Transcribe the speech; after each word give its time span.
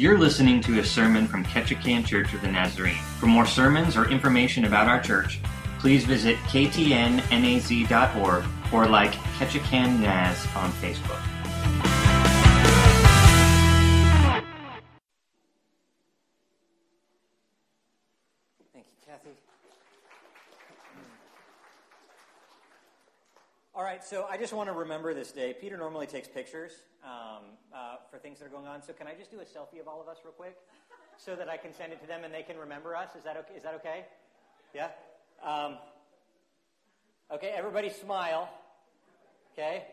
You're 0.00 0.16
listening 0.16 0.62
to 0.62 0.78
a 0.78 0.82
sermon 0.82 1.26
from 1.26 1.44
Ketchikan 1.44 2.06
Church 2.06 2.32
of 2.32 2.40
the 2.40 2.50
Nazarene. 2.50 2.96
For 3.18 3.26
more 3.26 3.44
sermons 3.44 3.98
or 3.98 4.08
information 4.08 4.64
about 4.64 4.88
our 4.88 4.98
church, 4.98 5.40
please 5.78 6.06
visit 6.06 6.38
ktnnaz.org 6.44 8.44
or 8.72 8.86
like 8.86 9.12
Ketchikan 9.36 10.00
Naz 10.00 10.46
on 10.56 10.72
Facebook. 10.72 11.20
Right, 23.90 24.04
so 24.04 24.26
I 24.30 24.36
just 24.36 24.52
want 24.52 24.68
to 24.68 24.72
remember 24.72 25.14
this 25.14 25.32
day. 25.32 25.52
Peter 25.60 25.76
normally 25.76 26.06
takes 26.06 26.28
pictures 26.28 26.70
um, 27.04 27.42
uh, 27.74 27.96
for 28.08 28.18
things 28.18 28.38
that 28.38 28.46
are 28.46 28.50
going 28.50 28.66
on. 28.66 28.82
So 28.82 28.92
can 28.92 29.08
I 29.08 29.14
just 29.14 29.32
do 29.32 29.40
a 29.40 29.44
selfie 29.44 29.80
of 29.80 29.88
all 29.88 30.00
of 30.00 30.06
us 30.06 30.18
real 30.24 30.32
quick, 30.32 30.56
so 31.16 31.34
that 31.34 31.48
I 31.48 31.56
can 31.56 31.74
send 31.74 31.92
it 31.92 32.00
to 32.00 32.06
them 32.06 32.22
and 32.22 32.32
they 32.32 32.42
can 32.42 32.56
remember 32.56 32.94
us? 32.94 33.16
Is 33.18 33.24
that 33.24 33.36
okay? 33.36 33.54
Is 33.56 33.64
that 33.64 33.74
okay? 33.74 34.04
Yeah. 34.74 34.90
Um, 35.42 35.76
okay, 37.32 37.52
everybody 37.56 37.90
smile. 37.90 38.48
Okay. 39.54 39.84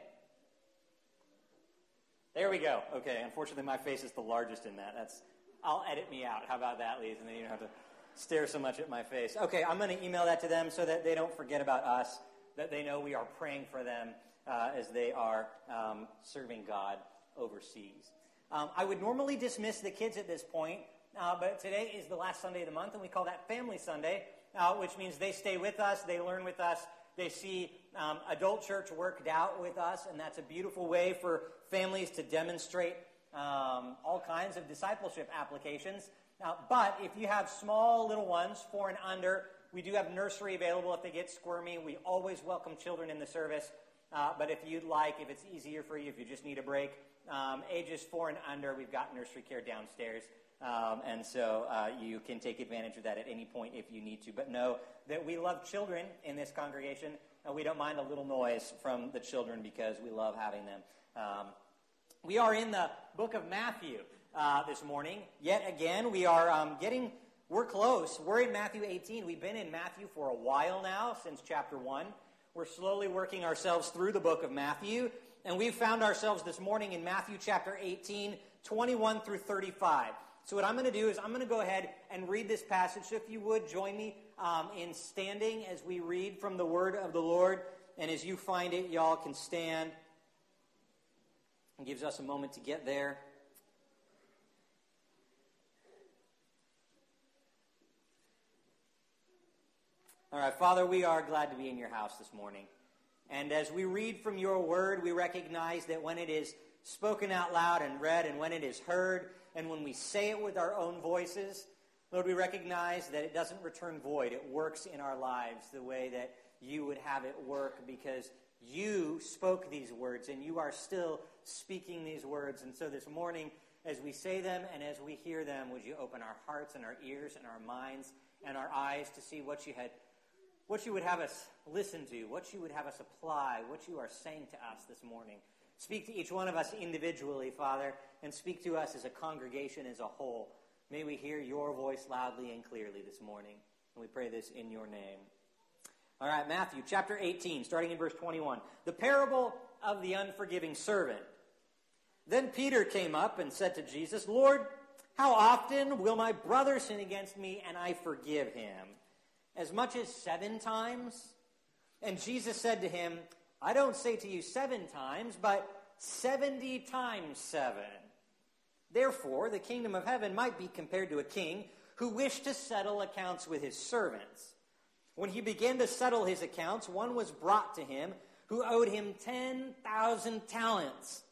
There 2.36 2.52
we 2.52 2.60
go. 2.60 2.82
Okay. 2.98 3.22
Unfortunately, 3.24 3.64
my 3.64 3.77
face 3.77 4.04
is 4.04 4.12
the 4.12 4.22
largest 4.22 4.68
in 4.68 4.76
that. 4.76 4.94
That's. 4.96 5.24
I'll 5.64 5.84
edit 5.91 6.10
me 6.12 6.24
out. 6.24 6.44
How 6.48 6.55
about 6.55 6.77
that, 6.77 7.00
Lise? 7.02 7.18
And 7.20 7.27
then 7.27 7.36
you 7.36 7.41
don't 7.41 7.50
have 7.50 7.62
to 7.62 7.70
stare 8.14 8.46
so 8.46 8.60
much 8.60 8.80
at 8.80 8.90
my 8.90 9.02
face. 9.02 9.36
Okay, 9.41 9.64
I'm 9.64 9.80
going 9.80 9.98
to 9.98 10.04
email 10.04 10.24
that 10.26 10.40
to 10.41 10.48
them 10.48 10.70
so 10.70 10.86
that 10.86 11.04
they 11.04 11.16
don't 11.16 11.36
forget 11.36 11.62
about 11.62 11.84
us, 11.84 12.20
that 12.58 12.72
they 12.72 12.84
know 12.84 13.00
we 13.00 13.14
are 13.14 13.28
praying 13.38 13.66
for 13.72 13.84
them 13.84 14.10
uh, 14.48 14.72
as 14.76 14.90
they 14.90 15.12
are 15.12 15.48
um, 15.70 16.08
serving 16.24 16.64
God 16.68 16.98
overseas. 17.38 18.12
Um, 18.52 18.70
I 18.76 18.84
would 18.84 19.00
normally 19.00 19.36
dismiss 19.36 19.80
the 19.80 19.92
kids 19.92 20.18
at 20.18 20.28
this 20.28 20.44
point, 20.44 20.80
uh, 21.20 21.36
but 21.40 21.60
today 21.60 21.94
is 21.98 22.08
the 22.08 22.16
last 22.16 22.42
Sunday 22.42 22.62
of 22.62 22.68
the 22.68 22.74
month, 22.74 22.94
and 22.94 23.02
we 23.02 23.08
call 23.08 23.26
that 23.26 23.48
Family 23.48 23.78
Sunday, 23.78 24.24
uh, 24.58 24.74
which 24.74 24.98
means 24.98 25.18
they 25.18 25.32
stay 25.32 25.58
with 25.58 25.80
us, 25.80 26.02
they 26.04 26.20
learn 26.20 26.44
with 26.44 26.60
us, 26.60 26.80
they 27.16 27.30
see 27.30 27.72
um, 27.96 28.18
adult 28.30 28.66
church 28.66 28.92
worked 28.92 29.27
out 29.27 29.62
with 29.62 29.77
us, 29.77 30.08
and 30.10 30.20
that's 30.20 30.38
a 30.38 30.44
beautiful 30.44 30.88
way 30.88 31.16
for 31.20 31.44
families 31.70 32.10
to 32.12 32.24
demonstrate 32.24 32.96
um, 33.34 33.98
all 34.05 34.24
kinds 34.26 34.55
of 34.58 34.68
discipleship 34.68 35.30
applications. 35.38 36.10
Now, 36.40 36.58
but 36.70 36.98
if 37.02 37.12
you 37.18 37.27
have 37.27 37.49
small 37.49 38.08
little 38.08 38.27
ones, 38.27 38.64
four 38.71 38.90
and 38.90 38.98
under, 39.05 39.46
we 39.73 39.82
do 39.82 39.93
have 39.93 40.12
nursery 40.12 40.55
available 40.55 40.93
if 40.93 41.04
they 41.04 41.12
get 41.12 41.29
squirmy. 41.29 41.77
We 41.77 41.98
always 42.04 42.41
welcome 42.46 42.73
children 42.82 43.10
in 43.10 43.20
the 43.20 43.26
service. 43.26 43.71
Uh, 44.13 44.32
but 44.37 44.49
if 44.49 44.59
you'd 44.65 44.85
like, 44.85 45.15
if 45.20 45.29
it's 45.29 45.43
easier 45.54 45.84
for 45.84 45.98
you, 45.98 46.09
if 46.09 46.18
you 46.18 46.26
just 46.26 46.46
need 46.46 46.57
a 46.57 46.63
break, 46.63 46.91
um, 47.29 47.63
ages 47.71 48.01
four 48.01 48.29
and 48.29 48.37
under, 48.49 48.74
we've 48.74 48.91
got 48.91 49.13
nursery 49.13 49.43
care 49.48 49.62
downstairs. 49.62 50.24
Um, 50.62 51.01
and 51.05 51.26
so 51.26 51.65
uh, 51.70 51.90
you 52.01 52.20
can 52.20 52.40
take 52.40 52.59
advantage 52.59 52.98
of 52.98 53.04
that 53.04 53.18
at 53.18 53.26
any 53.29 53.46
point 53.46 53.74
if 53.76 53.85
you 53.91 54.01
need 54.01 54.24
to. 54.24 54.32
But 54.32 54.49
know 54.49 54.77
that 55.07 55.24
we 55.24 55.37
love 55.37 55.70
children 55.70 56.05
in 56.24 56.35
this 56.35 56.52
congregation, 56.55 57.12
and 57.46 57.54
we 57.54 57.63
don't 57.63 57.77
mind 57.77 57.99
a 57.99 58.02
little 58.02 58.26
noise 58.26 58.74
from 58.81 59.12
the 59.13 59.20
children 59.20 59.62
because 59.62 59.98
we 60.04 60.09
love 60.09 60.35
having 60.35 60.65
them. 60.65 60.79
Um, 61.15 61.48
we 62.24 62.37
are 62.37 62.55
in 62.55 62.71
the 62.71 62.90
book 63.15 63.34
of 63.34 63.48
Matthew 63.49 63.99
uh, 64.35 64.63
this 64.63 64.84
morning. 64.84 65.19
Yet 65.41 65.63
again, 65.68 66.12
we 66.12 66.25
are 66.25 66.50
um, 66.50 66.78
getting, 66.79 67.12
we're 67.50 67.66
close. 67.66 68.19
We're 68.19 68.41
in 68.41 68.51
Matthew 68.51 68.84
18. 68.85 69.25
We've 69.25 69.40
been 69.40 69.56
in 69.56 69.72
Matthew 69.72 70.07
for 70.13 70.29
a 70.29 70.34
while 70.34 70.81
now, 70.84 71.16
since 71.23 71.41
chapter 71.47 71.78
1. 71.78 72.06
We're 72.53 72.66
slowly 72.66 73.07
working 73.07 73.45
ourselves 73.45 73.90
through 73.90 74.12
the 74.12 74.19
book 74.19 74.44
of 74.44 74.51
Matthew, 74.51 75.12
and 75.45 75.57
we've 75.57 75.73
found 75.73 76.03
ourselves 76.03 76.44
this 76.44 76.59
morning 76.59 76.91
in 76.91 77.03
Matthew 77.03 77.38
chapter 77.40 77.78
18, 77.81 78.35
21 78.63 79.22
through 79.22 79.38
35. 79.38 80.13
So, 80.44 80.56
what 80.56 80.66
I'm 80.66 80.73
going 80.73 80.85
to 80.85 80.91
do 80.91 81.07
is 81.07 81.18
I'm 81.18 81.29
going 81.29 81.40
to 81.40 81.45
go 81.45 81.62
ahead 81.62 81.90
and 82.12 82.28
read 82.28 82.50
this 82.50 82.63
passage. 82.63 83.03
So, 83.03 83.16
if 83.16 83.29
you 83.29 83.40
would 83.40 83.69
join 83.69 83.95
me 83.95 84.16
um, 84.40 84.68
in 84.78 84.94
standing 84.94 85.66
as 85.66 85.84
we 85.84 86.00
read 86.00 86.40
from 86.40 86.57
the 86.57 86.66
word 86.66 86.95
of 86.95 87.13
the 87.13 87.22
Lord. 87.22 87.62
And 87.97 88.12
as 88.12 88.24
you 88.24 88.38
find 88.38 88.74
it, 88.74 88.90
y'all 88.90 89.16
can 89.16 89.34
stand. 89.34 89.91
It 91.80 91.86
gives 91.86 92.03
us 92.03 92.19
a 92.19 92.24
moment 92.24 92.53
to 92.53 92.59
get 92.59 92.86
there. 92.86 93.18
All 100.34 100.40
right, 100.40 100.54
Father, 100.54 100.86
we 100.86 101.06
are 101.06 101.22
glad 101.22 101.52
to 101.52 101.56
be 101.56 101.70
in 101.70 101.78
your 101.78 101.88
house 101.88 102.18
this 102.18 102.34
morning. 102.34 102.66
And 103.30 103.54
as 103.54 103.72
we 103.72 103.86
read 103.86 104.20
from 104.20 104.38
your 104.38 104.60
word, 104.60 105.02
we 105.02 105.14
recognize 105.14 105.86
that 105.86 106.04
when 106.04 106.18
it 106.18 106.30
is 106.30 106.54
spoken 106.84 107.32
out 107.32 107.54
loud 107.54 107.82
and 107.82 108.02
read, 108.02 108.26
and 108.26 108.38
when 108.38 108.52
it 108.52 108.62
is 108.62 108.78
heard, 108.80 109.30
and 109.56 109.70
when 109.70 109.86
we 109.86 109.94
say 109.94 110.32
it 110.32 110.42
with 110.42 110.58
our 110.58 110.76
own 110.76 111.00
voices, 111.00 111.68
Lord, 112.12 112.26
we 112.26 112.34
recognize 112.34 113.08
that 113.08 113.24
it 113.24 113.34
doesn't 113.34 113.62
return 113.64 114.02
void. 114.02 114.34
It 114.34 114.44
works 114.52 114.86
in 114.86 115.00
our 115.00 115.18
lives 115.18 115.68
the 115.72 115.82
way 115.82 116.10
that 116.12 116.36
you 116.60 116.86
would 116.86 116.98
have 116.98 117.24
it 117.24 117.36
work 117.46 117.88
because 117.88 118.30
you 118.62 119.22
spoke 119.22 119.72
these 119.72 119.94
words 119.94 120.28
and 120.28 120.44
you 120.44 120.60
are 120.60 120.74
still 120.74 121.22
speaking 121.46 122.04
these 122.04 122.26
words. 122.26 122.64
And 122.64 122.76
so 122.76 122.90
this 122.90 123.08
morning, 123.08 123.50
as 123.86 124.02
we 124.02 124.12
say 124.12 124.42
them 124.42 124.64
and 124.74 124.84
as 124.84 124.98
we 125.00 125.16
hear 125.24 125.46
them, 125.46 125.72
would 125.72 125.86
you 125.86 125.96
open 125.98 126.22
our 126.22 126.36
hearts 126.46 126.76
and 126.76 126.84
our 126.84 126.98
ears 127.02 127.38
and 127.38 127.46
our 127.46 127.66
minds 127.66 128.12
and 128.46 128.58
our 128.58 128.70
eyes 128.76 129.10
to 129.12 129.22
see 129.22 129.42
what 129.42 129.66
you 129.66 129.74
had 129.74 129.92
what 130.68 130.86
you 130.86 130.94
would 130.94 131.04
have 131.04 131.20
us 131.20 131.48
listen 131.66 132.06
to, 132.08 132.24
what 132.26 132.54
you 132.54 132.62
would 132.62 132.72
have 132.72 132.86
us 132.88 133.00
apply, 133.00 133.62
what 133.68 133.88
you 133.88 134.00
are 134.00 134.10
saying 134.10 134.48
to 134.52 134.58
us 134.58 134.84
this 134.88 135.04
morning. 135.04 135.38
Speak 135.78 136.06
to 136.08 136.14
each 136.14 136.32
one 136.32 136.48
of 136.48 136.56
us 136.56 136.74
individually, 136.80 137.52
Father, 137.56 137.94
and 138.24 138.34
speak 138.34 138.64
to 138.64 138.76
us 138.76 138.96
as 138.96 139.06
a 139.06 139.10
congregation 139.10 139.86
as 139.86 140.00
a 140.00 140.08
whole. 140.08 140.50
May 140.90 141.04
we 141.04 141.16
hear 141.16 141.40
your 141.40 141.74
voice 141.74 142.08
loudly 142.10 142.52
and 142.52 142.64
clearly 142.64 143.02
this 143.06 143.22
morning. 143.22 143.56
And 143.96 144.02
we 144.02 144.08
pray 144.08 144.30
this 144.30 144.50
in 144.50 144.72
your 144.72 144.88
name. 144.88 145.20
All 146.20 146.28
right, 146.28 146.48
Matthew 146.48 146.82
chapter 146.86 147.18
18, 147.20 147.64
starting 147.64 147.92
in 147.92 147.98
verse 147.98 148.14
21. 148.14 148.60
The 148.86 148.92
parable 148.92 149.54
of 149.84 150.02
the 150.02 150.14
unforgiving 150.14 150.74
servant. 150.74 151.20
Then 152.28 152.48
Peter 152.48 152.84
came 152.84 153.16
up 153.16 153.40
and 153.40 153.54
said 153.54 153.76
to 153.76 153.82
Jesus, 153.82 154.28
Lord, 154.28 154.62
how 155.16 155.34
often 155.34 156.00
will 156.00 156.16
my 156.16 156.32
brother 156.32 156.80
sin 156.80 157.00
against 157.00 157.38
me 157.38 157.64
and 157.68 157.78
I 157.78 157.94
forgive 157.94 158.54
him? 158.54 158.88
As 159.57 159.73
much 159.73 159.95
as 159.95 160.07
seven 160.07 160.59
times? 160.59 161.34
And 162.01 162.22
Jesus 162.22 162.56
said 162.56 162.81
to 162.81 162.88
him, 162.88 163.19
I 163.62 163.73
don't 163.73 163.95
say 163.95 164.16
to 164.18 164.28
you 164.28 164.41
seven 164.41 164.88
times, 164.88 165.38
but 165.41 165.68
70 165.97 166.79
times 166.79 167.38
seven. 167.40 167.84
Therefore, 168.94 169.50
the 169.50 169.59
kingdom 169.59 169.95
of 169.95 170.06
heaven 170.06 170.35
might 170.35 170.57
be 170.57 170.69
compared 170.73 171.09
to 171.09 171.19
a 171.19 171.23
king 171.23 171.66
who 171.95 172.09
wished 172.09 172.44
to 172.44 172.53
settle 172.53 173.01
accounts 173.01 173.47
with 173.47 173.63
his 173.63 173.78
servants. 173.78 174.53
When 175.16 175.31
he 175.31 175.41
began 175.41 175.79
to 175.79 175.88
settle 175.88 176.25
his 176.25 176.44
accounts, 176.44 176.88
one 176.88 177.16
was 177.16 177.31
brought 177.31 177.75
to 177.75 177.84
him 177.84 178.13
who 178.45 178.63
owed 178.63 178.88
him 178.88 179.16
10,000 179.25 180.47
talents. 180.47 181.24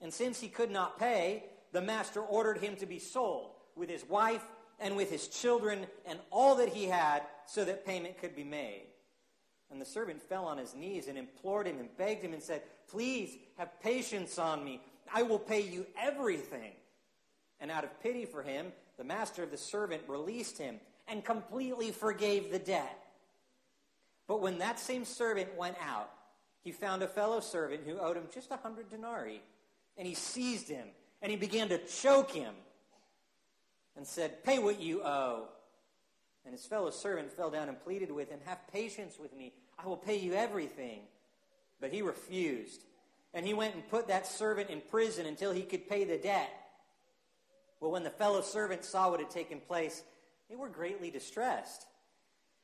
And 0.00 0.12
since 0.12 0.40
he 0.40 0.48
could 0.48 0.70
not 0.70 0.98
pay, 0.98 1.44
the 1.72 1.80
master 1.80 2.20
ordered 2.20 2.58
him 2.58 2.76
to 2.76 2.86
be 2.86 2.98
sold 2.98 3.52
with 3.76 3.88
his 3.88 4.04
wife 4.04 4.44
and 4.80 4.96
with 4.96 5.10
his 5.10 5.28
children 5.28 5.86
and 6.06 6.18
all 6.30 6.56
that 6.56 6.68
he 6.68 6.84
had 6.84 7.22
so 7.46 7.64
that 7.64 7.86
payment 7.86 8.18
could 8.18 8.34
be 8.34 8.44
made. 8.44 8.86
And 9.70 9.80
the 9.80 9.86
servant 9.86 10.22
fell 10.22 10.46
on 10.46 10.58
his 10.58 10.74
knees 10.74 11.08
and 11.08 11.18
implored 11.18 11.66
him 11.66 11.78
and 11.78 11.94
begged 11.96 12.22
him 12.22 12.32
and 12.32 12.42
said, 12.42 12.62
Please 12.90 13.36
have 13.58 13.80
patience 13.80 14.38
on 14.38 14.64
me. 14.64 14.80
I 15.12 15.22
will 15.22 15.38
pay 15.38 15.60
you 15.60 15.86
everything. 15.98 16.72
And 17.60 17.70
out 17.70 17.84
of 17.84 18.02
pity 18.02 18.24
for 18.24 18.42
him, 18.42 18.72
the 18.96 19.04
master 19.04 19.42
of 19.42 19.50
the 19.50 19.58
servant 19.58 20.02
released 20.08 20.58
him 20.58 20.80
and 21.06 21.24
completely 21.24 21.90
forgave 21.90 22.50
the 22.50 22.58
debt. 22.58 23.04
But 24.26 24.40
when 24.40 24.58
that 24.58 24.78
same 24.78 25.04
servant 25.04 25.54
went 25.56 25.76
out, 25.84 26.10
he 26.62 26.72
found 26.72 27.02
a 27.02 27.08
fellow 27.08 27.40
servant 27.40 27.82
who 27.86 27.98
owed 27.98 28.16
him 28.16 28.28
just 28.32 28.50
a 28.50 28.56
hundred 28.56 28.90
denarii. 28.90 29.42
And 29.96 30.06
he 30.06 30.14
seized 30.14 30.68
him 30.68 30.86
and 31.20 31.30
he 31.30 31.36
began 31.36 31.68
to 31.70 31.78
choke 31.78 32.30
him 32.30 32.54
and 33.98 34.06
said, 34.06 34.44
Pay 34.44 34.60
what 34.60 34.80
you 34.80 35.02
owe. 35.02 35.48
And 36.44 36.54
his 36.54 36.64
fellow 36.64 36.90
servant 36.90 37.32
fell 37.32 37.50
down 37.50 37.68
and 37.68 37.78
pleaded 37.78 38.10
with 38.10 38.30
him, 38.30 38.38
Have 38.46 38.66
patience 38.72 39.18
with 39.18 39.36
me. 39.36 39.52
I 39.78 39.86
will 39.86 39.96
pay 39.96 40.16
you 40.16 40.32
everything. 40.32 41.00
But 41.80 41.92
he 41.92 42.00
refused. 42.00 42.84
And 43.34 43.44
he 43.44 43.52
went 43.52 43.74
and 43.74 43.86
put 43.88 44.08
that 44.08 44.26
servant 44.26 44.70
in 44.70 44.80
prison 44.80 45.26
until 45.26 45.52
he 45.52 45.62
could 45.62 45.88
pay 45.88 46.04
the 46.04 46.16
debt. 46.16 46.50
Well, 47.80 47.90
when 47.90 48.04
the 48.04 48.10
fellow 48.10 48.40
servants 48.40 48.88
saw 48.88 49.10
what 49.10 49.20
had 49.20 49.30
taken 49.30 49.60
place, 49.60 50.02
they 50.48 50.56
were 50.56 50.68
greatly 50.68 51.10
distressed. 51.10 51.84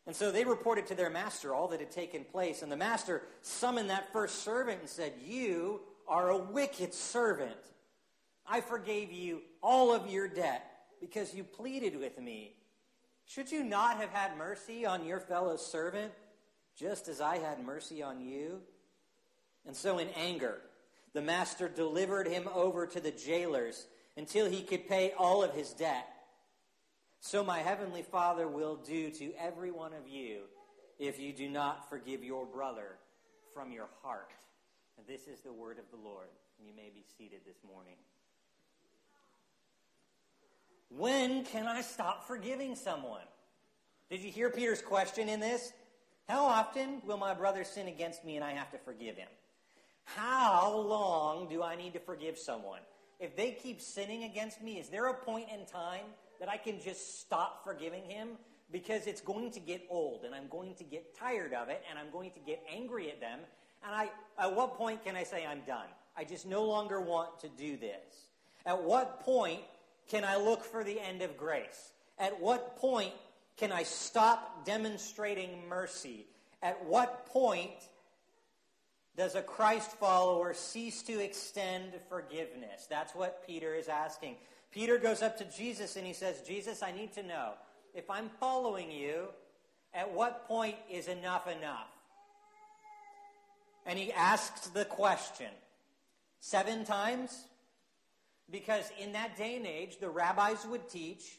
And 0.07 0.15
so 0.15 0.31
they 0.31 0.45
reported 0.45 0.87
to 0.87 0.95
their 0.95 1.11
master 1.11 1.55
all 1.55 1.69
that 1.69 1.81
had 1.81 1.91
taken 1.91 2.25
place. 2.25 2.63
And 2.63 2.71
the 2.71 2.77
master 2.77 3.23
summoned 3.43 3.91
that 3.91 4.13
first 4.13 4.45
servant 4.45 4.81
and 4.81 4.89
said, 4.89 5.13
You 5.25 5.81
are 6.07 6.31
a 6.31 6.39
wicked 6.39 6.95
servant. 6.95 7.53
I 8.47 8.61
forgave 8.61 9.11
you 9.11 9.43
all 9.63 9.93
of 9.93 10.11
your 10.11 10.29
debt 10.29 10.74
because 11.07 11.35
you 11.35 11.45
pleaded 11.45 11.99
with 11.99 12.19
me. 12.19 12.55
Should 13.27 13.53
you 13.53 13.63
not 13.65 13.99
have 13.99 14.11
had 14.11 14.37
mercy 14.37 14.85
on 14.87 15.05
your 15.05 15.21
fellow 15.21 15.57
servant, 15.57 16.13
just 16.77 17.09
as 17.09 17.21
I 17.21 17.39
had 17.39 17.65
mercy 17.65 18.03
on 18.03 18.21
you? 18.21 18.61
And 19.67 19.77
so, 19.77 19.99
in 19.99 20.09
anger, 20.17 20.61
the 21.13 21.23
master 21.23 21.69
delivered 21.69 22.27
him 22.27 22.49
over 22.55 22.87
to 22.87 23.01
the 23.01 23.11
jailers 23.11 23.87
until 24.17 24.49
he 24.49 24.63
could 24.63 24.89
pay 24.89 25.13
all 25.19 25.43
of 25.43 25.55
his 25.55 25.73
debt. 25.73 26.09
So 27.21 27.43
my 27.43 27.61
heavenly 27.61 28.03
Father 28.03 28.47
will 28.47 28.77
do 28.77 29.11
to 29.11 29.33
every 29.39 29.71
one 29.71 29.93
of 29.95 30.09
you 30.09 30.43
if 30.99 31.19
you 31.19 31.33
do 31.33 31.49
not 31.49 31.89
forgive 31.89 32.23
your 32.23 32.45
brother 32.45 32.99
from 33.55 33.73
your 33.73 33.89
heart. 34.03 34.31
And 34.99 35.07
this 35.07 35.27
is 35.27 35.41
the 35.41 35.53
word 35.53 35.79
of 35.79 35.85
the 35.91 36.07
Lord. 36.07 36.29
You 36.59 36.73
may 36.77 36.91
be 36.95 37.05
seated 37.17 37.41
this 37.47 37.57
morning. 37.67 37.97
When 40.97 41.45
can 41.45 41.67
I 41.67 41.81
stop 41.81 42.27
forgiving 42.27 42.77
someone? 42.77 43.25
Did 44.11 44.21
you 44.21 44.31
hear 44.31 44.49
Peter's 44.49 44.83
question 44.83 45.29
in 45.29 45.41
this? 45.41 45.73
How 46.29 46.45
often 46.45 47.03
will 47.05 47.17
my 47.17 47.35
brother 47.35 47.65
sin 47.65 47.89
against 47.89 48.25
me 48.25 48.37
and 48.37 48.45
I 48.45 48.53
have 48.53 48.71
to 48.71 48.79
forgive 48.79 49.17
him? 49.17 49.29
How 50.05 50.77
long 50.77 51.49
do 51.49 51.63
I 51.63 51.75
need 51.75 51.95
to 51.95 51.99
forgive 51.99 52.39
someone? 52.39 52.81
If 53.19 53.37
they 53.37 53.53
keep 53.53 53.81
sinning 53.81 54.25
against 54.25 54.63
me, 54.63 54.79
is 54.79 54.89
there 54.89 55.07
a 55.07 55.15
point 55.15 55.49
in 55.53 55.67
time 55.67 56.05
that 56.39 56.49
I 56.49 56.57
can 56.57 56.81
just 56.81 57.21
stop 57.21 57.65
forgiving 57.65 58.05
him? 58.05 58.31
Because 58.71 59.07
it's 59.07 59.21
going 59.21 59.51
to 59.53 59.61
get 59.61 59.83
old 59.91 60.25
and 60.25 60.35
I'm 60.35 60.49
going 60.49 60.75
to 60.77 60.85
get 60.85 61.17
tired 61.19 61.55
of 61.55 61.69
it 61.69 61.83
and 61.91 61.99
I'm 61.99 62.11
going 62.13 62.31
to 62.33 62.41
get 62.41 62.63
angry 62.73 63.11
at 63.11 63.21
them. 63.21 63.41
And 63.85 63.95
I, 63.95 64.11
at 64.39 64.55
what 64.55 64.77
point 64.77 65.05
can 65.05 65.17
I 65.17 65.25
say 65.25 65.45
I'm 65.45 65.63
done? 65.67 65.87
I 66.17 66.25
just 66.25 66.47
no 66.47 66.65
longer 66.65 67.01
want 67.01 67.41
to 67.41 67.49
do 67.49 67.77
this. 67.77 68.29
At 68.65 68.81
what 68.83 69.21
point 69.21 69.61
can 70.09 70.25
I 70.25 70.37
look 70.37 70.65
for 70.65 70.85
the 70.85 71.01
end 71.01 71.23
of 71.23 71.37
grace? 71.37 71.93
At 72.19 72.41
what 72.41 72.77
point 72.77 73.13
can 73.57 73.73
I 73.73 73.83
stop 73.83 74.65
demonstrating 74.65 75.69
mercy? 75.69 76.27
At 76.63 76.85
what 76.87 77.27
point 77.27 77.71
does 79.17 79.35
a 79.35 79.43
Christ 79.43 79.93
follower 79.93 80.55
cease 80.55 81.03
to 81.03 81.21
extend 81.21 81.93
forgiveness? 82.09 82.87
That's 82.89 83.15
what 83.15 83.47
Peter 83.47 83.75
is 83.75 83.89
asking. 83.89 84.37
Peter 84.73 84.99
goes 84.99 85.23
up 85.23 85.39
to 85.39 85.45
Jesus 85.57 85.97
and 85.97 86.07
he 86.07 86.13
says, 86.13 86.43
Jesus, 86.47 86.83
I 86.83 86.91
need 86.91 87.13
to 87.15 87.23
know 87.23 87.53
if 87.95 88.11
I'm 88.11 88.29
following 88.41 88.91
you, 88.91 89.29
at 89.95 90.13
what 90.13 90.49
point 90.49 90.75
is 90.91 91.07
enough 91.07 91.47
enough? 91.47 91.89
And 93.87 93.99
he 93.99 94.13
asks 94.13 94.69
the 94.69 94.85
question 94.85 95.51
seven 96.41 96.85
times? 96.85 97.45
Because 98.51 98.91
in 99.01 99.13
that 99.13 99.37
day 99.37 99.57
and 99.57 99.67
age, 99.67 99.99
the 99.99 100.11
rabbis 100.11 100.67
would 100.67 100.89
teach 100.89 101.39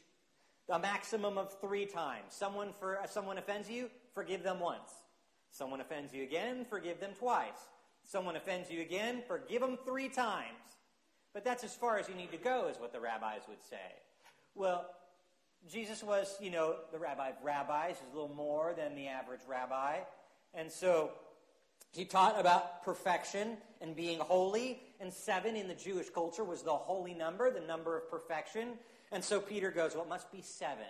a 0.69 0.80
maximum 0.80 1.38
of 1.38 1.60
three 1.62 1.86
times. 1.86 2.25
Someone, 2.30 2.74
for, 2.80 3.00
someone 3.10 3.38
offends 3.38 3.69
you, 3.69 3.90
forgive 4.13 4.44
them 4.44 4.60
once. 4.60 4.92
Someone 5.52 5.81
offends 5.81 6.13
you 6.13 6.24
again, 6.24 6.66
forgive 6.69 7.00
them 7.00 7.12
twice. 7.18 7.69
Someone 8.04 8.36
offends 8.36 8.69
you 8.69 8.81
again, 8.81 9.24
forgive 9.28 9.62
them 9.62 9.78
three 9.86 10.10
times. 10.10 10.78
But 11.34 11.44
that's 11.44 11.63
as 11.63 11.75
far 11.75 11.98
as 11.98 12.10
you 12.10 12.16
need 12.16 12.31
to 12.31 12.38
go, 12.38 12.68
is 12.68 12.78
what 12.80 12.94
the 12.94 13.00
rabbis 13.00 13.42
would 13.48 13.63
say. 13.69 13.78
Well, 14.54 14.86
Jesus 15.69 16.04
was, 16.04 16.38
you 16.40 16.50
know, 16.50 16.75
the 16.92 17.00
rabbi 17.00 17.30
of 17.30 17.36
rabbis, 17.44 17.96
is 17.96 18.12
a 18.12 18.16
little 18.16 18.36
more 18.36 18.74
than 18.75 18.96
the 18.96 19.07
average 19.07 19.42
rabbi. 19.48 20.00
And 20.54 20.72
so 20.72 21.12
he 21.95 22.06
taught 22.06 22.39
about 22.39 22.83
perfection 22.83 23.57
and 23.81 23.95
being 23.95 24.19
holy. 24.19 24.81
And 25.00 25.12
seven 25.12 25.56
in 25.56 25.68
the 25.68 25.74
Jewish 25.74 26.09
culture 26.09 26.44
was 26.44 26.62
the 26.62 26.71
holy 26.71 27.13
number, 27.13 27.51
the 27.51 27.62
number 27.62 27.97
of 27.97 28.09
perfection. 28.09 28.74
And 29.12 29.24
so 29.24 29.39
Peter 29.39 29.71
goes, 29.71 29.94
Well, 29.94 30.03
it 30.03 30.09
must 30.09 30.31
be 30.31 30.42
seven. 30.42 30.83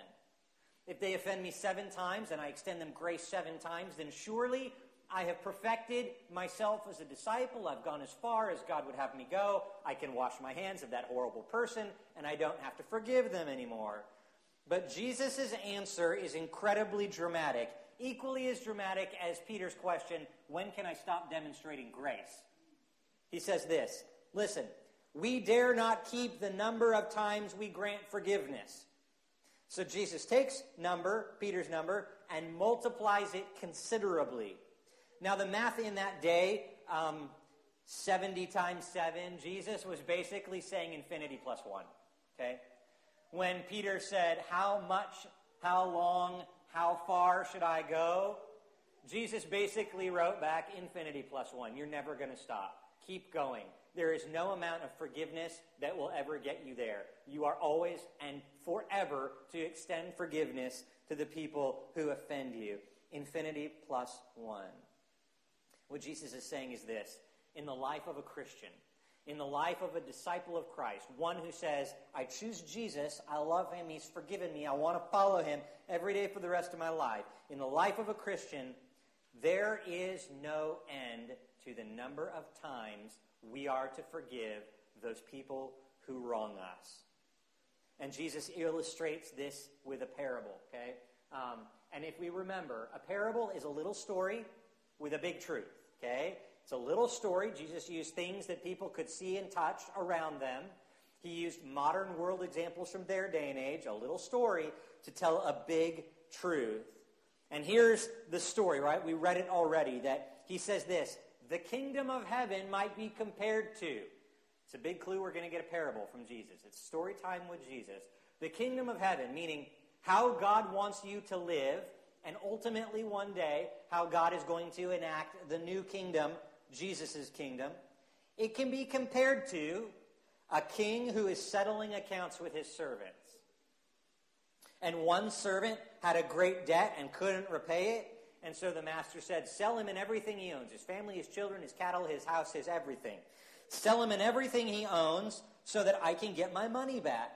If 0.88 1.00
they 1.00 1.16
offend 1.16 1.42
me 1.42 1.52
seven 1.52 1.90
times 1.90 2.32
and 2.32 2.40
I 2.40 2.48
extend 2.48 2.80
them 2.80 2.90
grace 2.94 3.24
seven 3.24 3.58
times, 3.58 3.96
then 3.98 4.08
surely 4.12 4.72
I 5.12 5.24
have 5.24 5.42
perfected 5.42 6.08
myself 6.32 6.82
as 6.90 7.00
a 7.00 7.06
disciple. 7.06 7.68
I've 7.68 7.84
gone 7.84 8.02
as 8.02 8.12
far 8.22 8.52
as 8.52 8.60
God 8.68 8.86
would 8.86 8.96
have 8.96 9.16
me 9.16 9.28
go. 9.30 9.64
I 9.86 9.94
can 9.94 10.14
wash 10.14 10.34
my 10.42 10.54
hands 10.54 10.84
of 10.84 10.92
that 10.92 11.06
horrible 11.06 11.42
person, 11.42 11.88
and 12.18 12.26
I 12.26 12.36
don't 12.36 12.60
have 12.60 12.76
to 12.78 12.84
forgive 12.84 13.32
them 13.32 13.48
anymore. 13.48 14.04
But 14.68 14.94
Jesus' 14.94 15.54
answer 15.66 16.14
is 16.14 16.34
incredibly 16.34 17.08
dramatic, 17.08 17.70
equally 18.00 18.48
as 18.50 18.60
dramatic 18.60 19.12
as 19.24 19.40
Peter's 19.48 19.76
question 19.76 20.28
when 20.48 20.72
can 20.72 20.86
I 20.86 20.94
stop 20.94 21.30
demonstrating 21.30 21.88
grace? 21.92 22.44
He 23.32 23.40
says 23.40 23.66
this 23.66 24.04
Listen, 24.34 24.66
we 25.14 25.40
dare 25.40 25.74
not 25.74 26.06
keep 26.06 26.40
the 26.40 26.50
number 26.50 26.94
of 26.94 27.10
times 27.10 27.56
we 27.58 27.68
grant 27.68 28.02
forgiveness. 28.10 28.86
So 29.68 29.84
Jesus 29.84 30.26
takes 30.26 30.62
number, 30.78 31.36
Peter's 31.40 31.70
number, 31.70 32.08
and 32.36 32.56
multiplies 32.56 33.34
it 33.34 33.46
considerably. 33.60 34.56
Now, 35.22 35.36
the 35.36 35.46
math 35.46 35.80
in 35.80 35.96
that 35.96 36.22
day, 36.22 36.66
um, 36.92 37.30
70 37.86 38.48
times 38.48 38.86
7, 38.86 39.40
Jesus 39.42 39.86
was 39.86 40.00
basically 40.02 40.62
saying 40.62 40.94
infinity 40.94 41.40
plus 41.42 41.60
1. 41.66 41.84
Okay? 42.40 42.58
When 43.32 43.62
Peter 43.70 44.00
said, 44.00 44.44
How 44.50 44.84
much, 44.88 45.28
how 45.62 45.90
long, 45.90 46.44
how 46.74 47.00
far 47.08 47.48
should 47.52 47.64
I 47.64 47.84
go? 47.84 48.38
Jesus 49.10 49.46
basically 49.46 50.10
wrote 50.10 50.42
back 50.42 50.70
infinity 50.78 51.24
plus 51.28 51.50
1. 51.54 51.78
You're 51.78 51.86
never 51.88 52.16
going 52.16 52.32
to 52.32 52.38
stop. 52.38 52.78
Keep 53.06 53.34
going. 53.34 53.64
There 53.96 54.14
is 54.14 54.26
no 54.34 54.52
amount 54.52 54.84
of 54.84 54.90
forgiveness 54.98 55.62
that 55.80 55.96
will 55.96 56.12
ever 56.18 56.38
get 56.38 56.64
you 56.66 56.76
there. 56.76 57.04
You 57.28 57.46
are 57.46 57.56
always 57.56 58.00
and 58.20 58.42
forever 58.66 59.32
to 59.52 59.60
extend 59.60 60.16
forgiveness 60.16 60.84
to 61.08 61.16
the 61.16 61.26
people 61.26 61.84
who 61.96 62.10
offend 62.10 62.56
you. 62.56 62.78
Infinity 63.12 63.72
plus 63.88 64.20
1. 64.36 64.64
What 65.88 66.02
Jesus 66.02 66.34
is 66.34 66.44
saying 66.44 66.72
is 66.72 66.82
this 66.82 67.20
in 67.56 67.66
the 67.66 67.74
life 67.74 68.08
of 68.08 68.18
a 68.18 68.22
Christian, 68.22 68.70
in 69.28 69.38
the 69.38 69.46
life 69.46 69.82
of 69.82 69.96
a 69.96 70.02
disciple 70.02 70.58
of 70.58 70.70
Christ, 70.70 71.08
one 71.16 71.38
who 71.38 71.52
says, 71.52 71.94
I 72.14 72.26
choose 72.26 72.62
Jesus, 72.62 73.22
I 73.30 73.38
love 73.38 73.72
him, 73.74 73.86
he's 73.88 74.10
forgiven 74.14 74.54
me, 74.54 74.66
I 74.66 74.74
want 74.74 75.02
to 75.02 75.10
follow 75.10 75.42
him 75.42 75.62
every 75.88 76.14
day 76.14 76.28
for 76.28 76.40
the 76.40 76.50
rest 76.50 76.74
of 76.74 76.80
my 76.80 76.90
life. 76.90 77.24
In 77.50 77.60
the 77.60 77.66
life 77.66 77.98
of 77.98 78.10
a 78.10 78.14
Christian, 78.14 78.74
there 79.42 79.82
is 79.88 80.30
no 80.42 80.78
end 80.90 81.32
to 81.66 81.74
the 81.74 81.84
number 81.84 82.32
of 82.36 82.46
times 82.62 83.20
we 83.42 83.68
are 83.68 83.88
to 83.88 84.02
forgive 84.12 84.64
those 85.02 85.22
people 85.32 85.74
who 86.08 86.20
wrong 86.20 86.54
us. 86.58 87.04
And 88.00 88.12
Jesus 88.12 88.52
illustrates 88.56 89.32
this 89.32 89.70
with 89.84 90.02
a 90.02 90.06
parable, 90.06 90.58
okay? 90.70 90.96
Um, 91.32 91.60
and 91.94 92.04
if 92.04 92.20
we 92.20 92.30
remember, 92.30 92.90
a 92.94 93.00
parable 93.00 93.52
is 93.56 93.64
a 93.64 93.70
little 93.70 93.94
story 93.94 94.46
with 95.00 95.14
a 95.14 95.18
big 95.18 95.40
truth, 95.40 95.72
okay? 95.98 96.38
It's 96.64 96.72
a 96.72 96.78
little 96.78 97.08
story. 97.08 97.52
Jesus 97.56 97.90
used 97.90 98.16
things 98.16 98.48
that 98.48 98.64
people 98.64 98.90
could 98.90 99.10
see 99.10 99.38
and 99.38 99.50
touch 99.52 99.84
around 99.98 100.42
them. 100.42 100.64
He 101.22 101.30
used 101.30 101.64
modern 101.64 102.18
world 102.18 102.44
examples 102.44 102.92
from 102.92 103.06
their 103.06 103.32
day 103.32 103.50
and 103.50 103.60
age, 103.60 103.86
a 103.86 103.94
little 103.94 104.18
story, 104.18 104.72
to 105.04 105.12
tell 105.12 105.38
a 105.38 105.56
big 105.68 106.06
truth. 106.32 106.84
And 107.52 107.64
here's 107.64 108.10
the 108.32 108.40
story, 108.40 108.80
right? 108.80 109.04
We 109.04 109.14
read 109.14 109.38
it 109.38 109.48
already 109.50 110.00
that 110.00 110.42
he 110.46 110.58
says 110.58 110.84
this 110.84 111.18
the 111.50 111.58
kingdom 111.58 112.10
of 112.10 112.26
heaven 112.26 112.70
might 112.70 112.96
be 112.98 113.14
compared 113.16 113.76
to. 113.80 114.00
It's 114.66 114.74
a 114.74 114.80
big 114.80 115.00
clue 115.00 115.22
we're 115.22 115.32
going 115.32 115.46
to 115.46 115.52
get 115.52 115.62
a 115.62 115.72
parable 115.72 116.08
from 116.12 116.26
Jesus. 116.26 116.62
It's 116.66 116.80
story 116.80 117.14
time 117.22 117.48
with 117.50 117.68
Jesus. 117.70 118.04
The 118.40 118.50
kingdom 118.50 118.90
of 118.90 119.00
heaven, 119.00 119.34
meaning 119.34 119.68
how 120.02 120.34
God 120.34 120.74
wants 120.74 121.04
you 121.06 121.22
to 121.30 121.38
live, 121.38 121.82
and 122.24 122.36
ultimately 122.44 123.04
one 123.04 123.34
day 123.34 123.70
how 123.92 124.06
God 124.06 124.34
is 124.34 124.44
going 124.44 124.72
to 124.72 124.92
enact 124.92 125.50
the 125.50 125.60
new 125.60 125.84
kingdom, 125.84 126.32
Jesus' 126.74 127.30
kingdom. 127.30 127.72
It 128.38 128.56
can 128.56 128.72
be 128.72 128.86
compared 128.86 129.48
to 129.50 129.86
a 130.52 130.62
king 130.62 131.10
who 131.10 131.28
is 131.28 131.42
settling 131.42 131.94
accounts 131.94 132.40
with 132.40 132.54
his 132.54 132.68
servants. 132.68 133.25
And 134.86 135.00
one 135.00 135.32
servant 135.32 135.80
had 136.04 136.16
a 136.16 136.22
great 136.22 136.68
debt 136.68 136.96
and 137.00 137.12
couldn't 137.12 137.50
repay 137.50 137.98
it. 137.98 138.08
And 138.44 138.56
so 138.56 138.70
the 138.70 138.84
master 138.84 139.20
said, 139.20 139.48
Sell 139.48 139.80
him 139.80 139.88
and 139.88 139.98
everything 139.98 140.38
he 140.38 140.54
owns 140.54 140.72
his 140.72 140.84
family, 140.84 141.16
his 141.16 141.28
children, 141.28 141.64
his 141.64 141.74
cattle, 141.74 142.06
his 142.06 142.24
house, 142.24 142.54
his 142.54 142.68
everything. 142.68 143.18
Sell 143.68 144.04
him 144.04 144.12
and 144.12 144.22
everything 144.22 144.68
he 144.68 144.86
owns 144.86 145.42
so 145.64 145.84
that 145.84 146.00
I 146.04 146.14
can 146.14 146.36
get 146.36 146.54
my 146.54 146.68
money 146.68 147.00
back. 147.00 147.32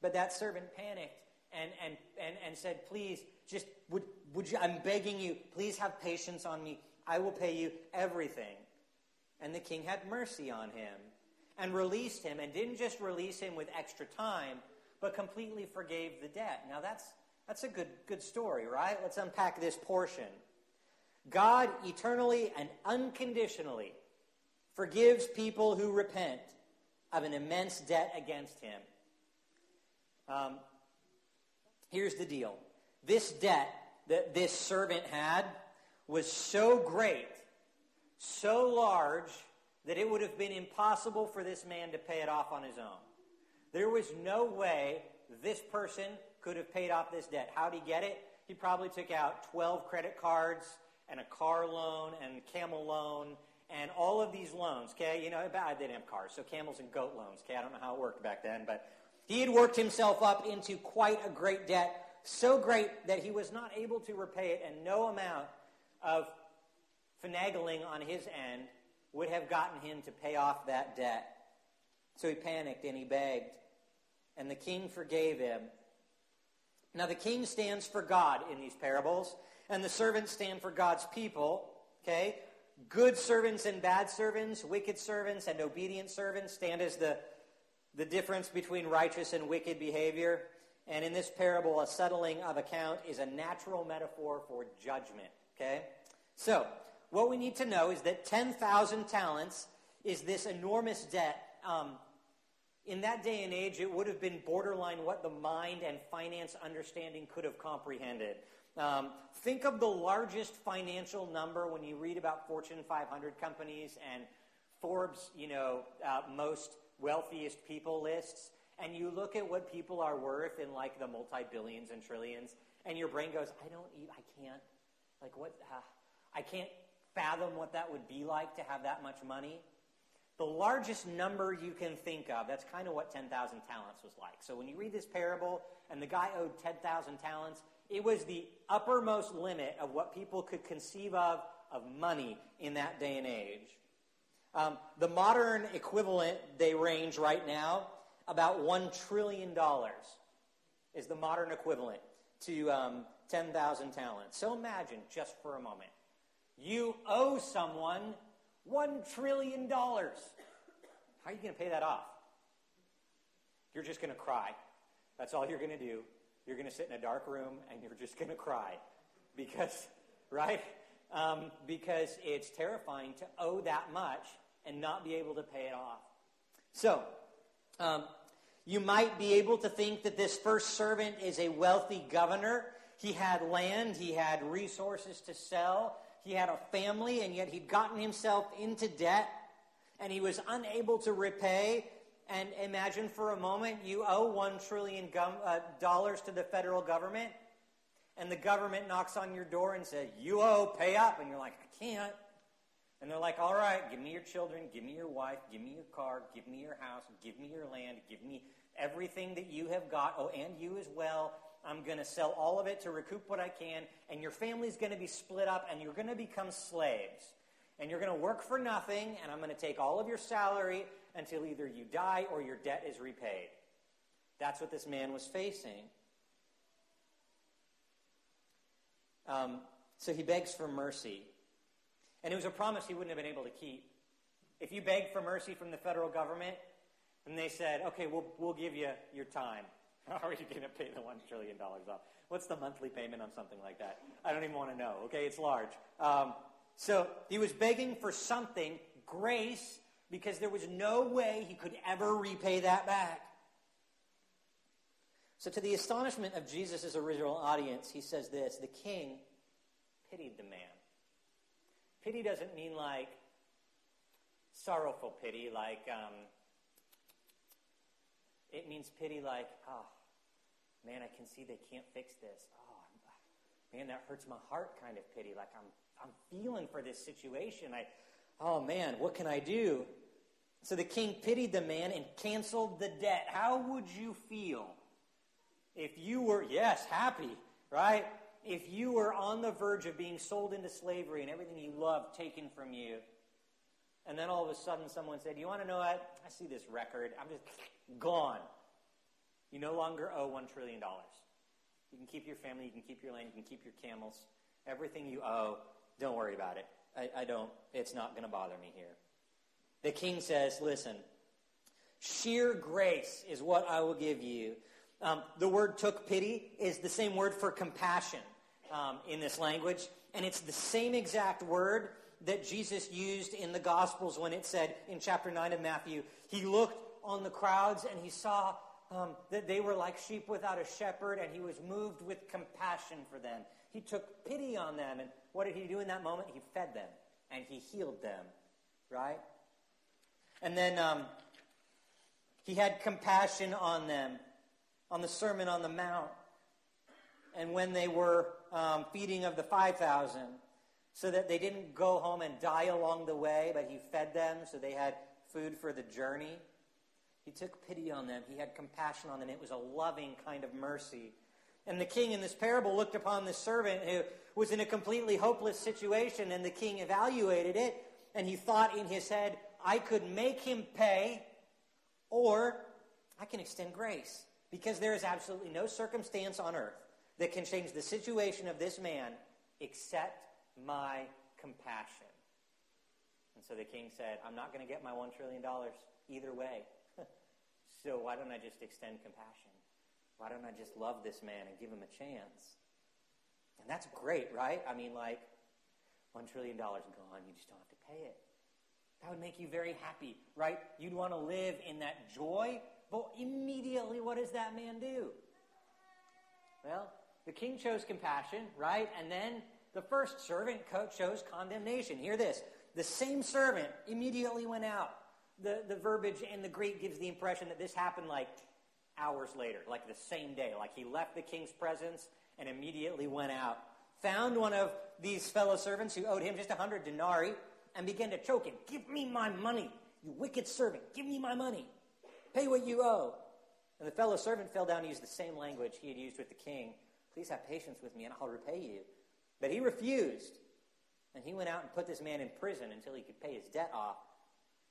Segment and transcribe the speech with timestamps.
[0.00, 1.20] But that servant panicked
[1.52, 6.00] and, and, and, and said, Please, just would, would you, I'm begging you, please have
[6.00, 6.80] patience on me.
[7.06, 8.56] I will pay you everything.
[9.42, 10.94] And the king had mercy on him
[11.58, 14.58] and released him, and didn't just release him with extra time,
[15.00, 16.64] but completely forgave the debt.
[16.68, 17.04] Now that's
[17.46, 18.98] that's a good good story, right?
[19.02, 20.28] Let's unpack this portion.
[21.30, 23.92] God eternally and unconditionally
[24.74, 26.40] forgives people who repent
[27.12, 28.80] of an immense debt against him.
[30.28, 30.58] Um,
[31.90, 32.56] here's the deal
[33.04, 33.68] this debt
[34.08, 35.44] that this servant had
[36.08, 37.28] was so great,
[38.18, 39.32] so large,
[39.86, 42.78] that it would have been impossible for this man to pay it off on his
[42.78, 43.05] own.
[43.76, 45.02] There was no way
[45.42, 46.06] this person
[46.40, 47.50] could have paid off this debt.
[47.54, 48.16] How'd he get it?
[48.48, 50.66] He probably took out 12 credit cards
[51.10, 53.36] and a car loan and camel loan
[53.68, 55.22] and all of these loans, okay?
[55.22, 57.54] You know, I didn't have cars, so camels and goat loans, okay?
[57.54, 58.90] I don't know how it worked back then, but
[59.26, 63.52] he had worked himself up into quite a great debt, so great that he was
[63.52, 65.44] not able to repay it, and no amount
[66.02, 66.26] of
[67.22, 68.62] finagling on his end
[69.12, 71.26] would have gotten him to pay off that debt.
[72.16, 73.50] So he panicked and he begged,
[74.36, 75.60] and the king forgave him.
[76.94, 79.36] Now, the king stands for God in these parables,
[79.68, 81.68] and the servants stand for God's people,
[82.02, 82.36] okay?
[82.88, 87.18] Good servants and bad servants, wicked servants and obedient servants stand as the,
[87.96, 90.42] the difference between righteous and wicked behavior.
[90.88, 95.28] And in this parable, a settling of account is a natural metaphor for judgment.
[95.56, 95.82] Okay?
[96.36, 96.66] So,
[97.10, 99.66] what we need to know is that 10,000 talents
[100.04, 101.42] is this enormous debt.
[101.66, 101.92] Um,
[102.86, 106.54] in that day and age, it would have been borderline what the mind and finance
[106.64, 108.36] understanding could have comprehended.
[108.76, 109.08] Um,
[109.42, 114.24] think of the largest financial number when you read about Fortune 500 companies and
[114.80, 120.16] Forbes, you know, uh, most wealthiest people lists, and you look at what people are
[120.16, 124.20] worth in like the multi billions and trillions, and your brain goes, I don't, I
[124.40, 124.62] can't,
[125.22, 125.80] like what, uh,
[126.34, 126.68] I can't
[127.14, 129.58] fathom what that would be like to have that much money.
[130.38, 133.30] The largest number you can think of, that's kind of what 10,000
[133.68, 134.36] talents was like.
[134.40, 138.44] So when you read this parable and the guy owed 10,000 talents, it was the
[138.68, 141.40] uppermost limit of what people could conceive of
[141.72, 143.78] of money in that day and age.
[144.54, 147.88] Um, the modern equivalent, they range right now
[148.28, 149.54] about $1 trillion
[150.94, 152.00] is the modern equivalent
[152.40, 154.38] to um, 10,000 talents.
[154.38, 155.90] So imagine just for a moment,
[156.56, 158.14] you owe someone
[158.72, 159.68] $1 trillion.
[159.70, 160.00] How
[161.26, 162.04] are you going to pay that off?
[163.74, 164.50] You're just going to cry.
[165.18, 166.00] That's all you're going to do.
[166.46, 168.74] You're going to sit in a dark room and you're just going to cry.
[169.36, 169.86] Because,
[170.30, 170.62] right?
[171.12, 174.26] Um, because it's terrifying to owe that much
[174.64, 176.00] and not be able to pay it off.
[176.72, 177.02] So,
[177.78, 178.04] um,
[178.64, 182.64] you might be able to think that this first servant is a wealthy governor.
[182.98, 187.68] He had land, he had resources to sell, he had a family, and yet he'd
[187.68, 189.28] gotten himself into debt,
[190.00, 191.86] and he was unable to repay.
[192.28, 196.82] And imagine for a moment you owe one trillion gum, uh, dollars to the federal
[196.82, 197.30] government,
[198.16, 201.38] and the government knocks on your door and says, "You owe, pay up," and you're
[201.38, 202.14] like, "I can't."
[203.00, 205.70] And they're like, "All right, give me your children, give me your wife, give me
[205.70, 208.42] your car, give me your house, give me your land, give me
[208.78, 210.14] everything that you have got.
[210.18, 211.32] Oh, and you as well.
[211.66, 214.76] I'm going to sell all of it to recoup what I can, and your family's
[214.76, 217.24] going to be split up, and you're going to become slaves.
[217.78, 220.16] And you're going to work for nothing, and I'm going to take all of your
[220.16, 223.48] salary until either you die or your debt is repaid.
[224.38, 225.84] That's what this man was facing.
[229.28, 229.58] Um,
[229.98, 231.22] so he begs for mercy.
[232.22, 233.84] And it was a promise he wouldn't have been able to keep.
[234.60, 236.56] If you begged for mercy from the federal government,
[237.26, 239.64] and they said, okay, we'll, we'll give you your time.
[240.20, 242.00] How are you going to pay the $1 trillion off?
[242.28, 243.98] What's the monthly payment on something like that?
[244.24, 244.94] I don't even want to know.
[245.06, 245.68] Okay, it's large.
[246.00, 246.32] Um,
[246.76, 252.14] so he was begging for something, grace, because there was no way he could ever
[252.14, 253.20] repay that back.
[255.38, 259.18] So, to the astonishment of Jesus' original audience, he says this The king
[260.10, 260.60] pitied the man.
[262.02, 263.08] Pity doesn't mean like
[264.54, 266.14] sorrowful pity, like um,
[268.52, 269.84] it means pity like, oh,
[270.86, 272.46] man, I can see they can't fix this.
[272.54, 275.32] Oh, man, that hurts my heart kind of pity.
[275.36, 275.66] Like I'm,
[276.02, 277.74] I'm feeling for this situation.
[277.74, 277.86] I,
[278.40, 279.84] oh man, what can I do?
[280.62, 283.26] So the king pitied the man and canceled the debt.
[283.28, 284.66] How would you feel
[285.74, 287.36] if you were, yes, happy,
[287.70, 288.06] right?
[288.44, 292.16] If you were on the verge of being sold into slavery and everything you loved
[292.16, 292.96] taken from you,
[294.06, 296.16] and then all of a sudden someone said, You want to know what?
[296.24, 297.10] I see this record.
[297.20, 297.44] I'm just
[297.98, 298.38] gone.
[299.50, 300.80] You no longer owe $1 trillion.
[301.92, 304.26] You can keep your family, you can keep your land, you can keep your camels.
[304.66, 305.58] Everything you owe,
[306.00, 306.66] don't worry about it.
[306.96, 308.96] I, I don't, it's not going to bother me here.
[309.82, 310.96] The king says, Listen,
[312.00, 314.52] sheer grace is what I will give you.
[315.02, 318.20] Um, the word took pity is the same word for compassion
[318.72, 321.90] um, in this language, and it's the same exact word
[322.24, 326.44] that Jesus used in the Gospels when it said in chapter 9 of Matthew, He
[326.44, 328.54] looked on the crowds and He saw
[328.90, 332.98] um, that they were like sheep without a shepherd, and He was moved with compassion
[333.10, 333.40] for them.
[333.72, 336.28] He took pity on them, and what did He do in that moment?
[336.32, 336.88] He fed them
[337.30, 338.24] and He healed them,
[338.90, 339.18] right?
[340.42, 341.02] And then um,
[342.44, 344.12] He had compassion on them,
[344.90, 346.10] on the Sermon on the Mount,
[347.36, 350.20] and when they were um, feeding of the 5,000,
[350.96, 354.38] so that they didn't go home and die along the way, but he fed them
[354.50, 354.94] so they had
[355.30, 356.38] food for the journey.
[357.26, 358.22] He took pity on them.
[358.28, 359.28] He had compassion on them.
[359.28, 361.12] It was a loving kind of mercy.
[361.66, 364.02] And the king in this parable looked upon this servant who
[364.36, 367.74] was in a completely hopeless situation, and the king evaluated it,
[368.14, 371.26] and he thought in his head, I could make him pay,
[372.08, 372.64] or
[373.20, 374.22] I can extend grace.
[374.52, 376.78] Because there is absolutely no circumstance on earth
[377.18, 379.10] that can change the situation of this man
[379.60, 380.28] except
[380.64, 381.00] my
[381.40, 382.06] compassion.
[383.34, 385.42] And so the king said, I'm not going to get my $1 trillion
[386.08, 386.62] either way.
[387.86, 389.54] So why don't I just extend compassion?
[390.18, 392.58] Why don't I just love this man and give him a chance?
[393.60, 394.60] And that's great, right?
[394.68, 395.20] I mean, like,
[396.18, 396.82] $1 trillion gone,
[397.26, 398.16] you just don't have to pay it.
[399.02, 400.58] That would make you very happy, right?
[400.80, 402.60] You'd want to live in that joy.
[402.90, 405.10] But immediately, what does that man do?
[406.64, 406.90] Well,
[407.24, 408.88] the king chose compassion, right?
[409.00, 409.42] And then
[409.74, 410.60] the first servant
[410.96, 411.98] chose condemnation.
[411.98, 412.42] Hear this.
[412.74, 414.90] The same servant immediately went out.
[415.42, 418.28] The, the verbiage in the Greek gives the impression that this happened like
[418.98, 420.52] hours later, like the same day.
[420.58, 423.58] Like he left the king's presence and immediately went out.
[424.02, 427.32] Found one of these fellow servants who owed him just a hundred denarii
[427.74, 428.54] and began to choke him.
[428.70, 429.70] Give me my money,
[430.02, 430.82] you wicked servant.
[430.94, 431.66] Give me my money.
[432.34, 433.14] Pay what you owe.
[433.78, 436.28] And the fellow servant fell down and used the same language he had used with
[436.28, 436.72] the king.
[437.14, 438.80] Please have patience with me and I'll repay you.
[439.40, 440.38] But he refused.
[441.14, 443.44] And he went out and put this man in prison until he could pay his
[443.52, 443.96] debt off.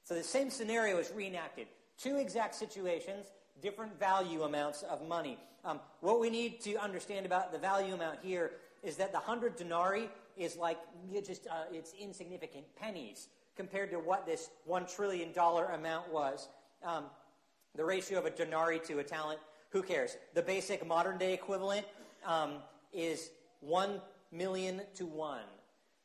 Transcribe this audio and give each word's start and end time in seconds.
So 0.06 0.14
the 0.14 0.24
same 0.24 0.52
scenario 0.52 1.00
is 1.00 1.12
reenacted. 1.14 1.66
Two 1.98 2.18
exact 2.18 2.54
situations, 2.54 3.26
different 3.60 4.00
value 4.00 4.44
amounts 4.44 4.84
of 4.84 5.08
money. 5.08 5.40
Um, 5.64 5.80
what 6.02 6.20
we 6.20 6.30
need 6.30 6.62
to 6.62 6.76
understand 6.76 7.26
about 7.26 7.52
the 7.52 7.58
value 7.58 7.96
amount 7.96 8.20
here 8.22 8.52
is 8.84 8.98
that 8.98 9.12
the 9.12 9.18
100 9.18 9.56
denarii 9.56 10.08
is 10.38 10.58
like 10.58 10.78
just 11.26 11.48
uh, 11.48 11.64
it's 11.72 11.94
insignificant 12.00 12.66
pennies 12.80 13.30
compared 13.58 13.90
to 13.90 13.98
what 13.98 14.28
this 14.28 14.52
$1 14.70 14.96
trillion 14.96 15.32
amount 15.36 16.14
was. 16.14 16.50
Um, 16.84 17.06
the 17.76 17.84
ratio 17.84 18.20
of 18.20 18.26
a 18.26 18.30
denarii 18.30 18.80
to 18.88 19.00
a 19.00 19.04
talent, 19.04 19.40
who 19.72 19.82
cares? 19.82 20.18
The 20.36 20.42
basic 20.44 20.86
modern 20.86 21.18
day 21.18 21.34
equivalent 21.34 21.86
um, 22.24 22.58
is 22.94 23.32
1 23.62 24.00
million 24.32 24.82
to 24.96 25.08
one. 25.08 25.48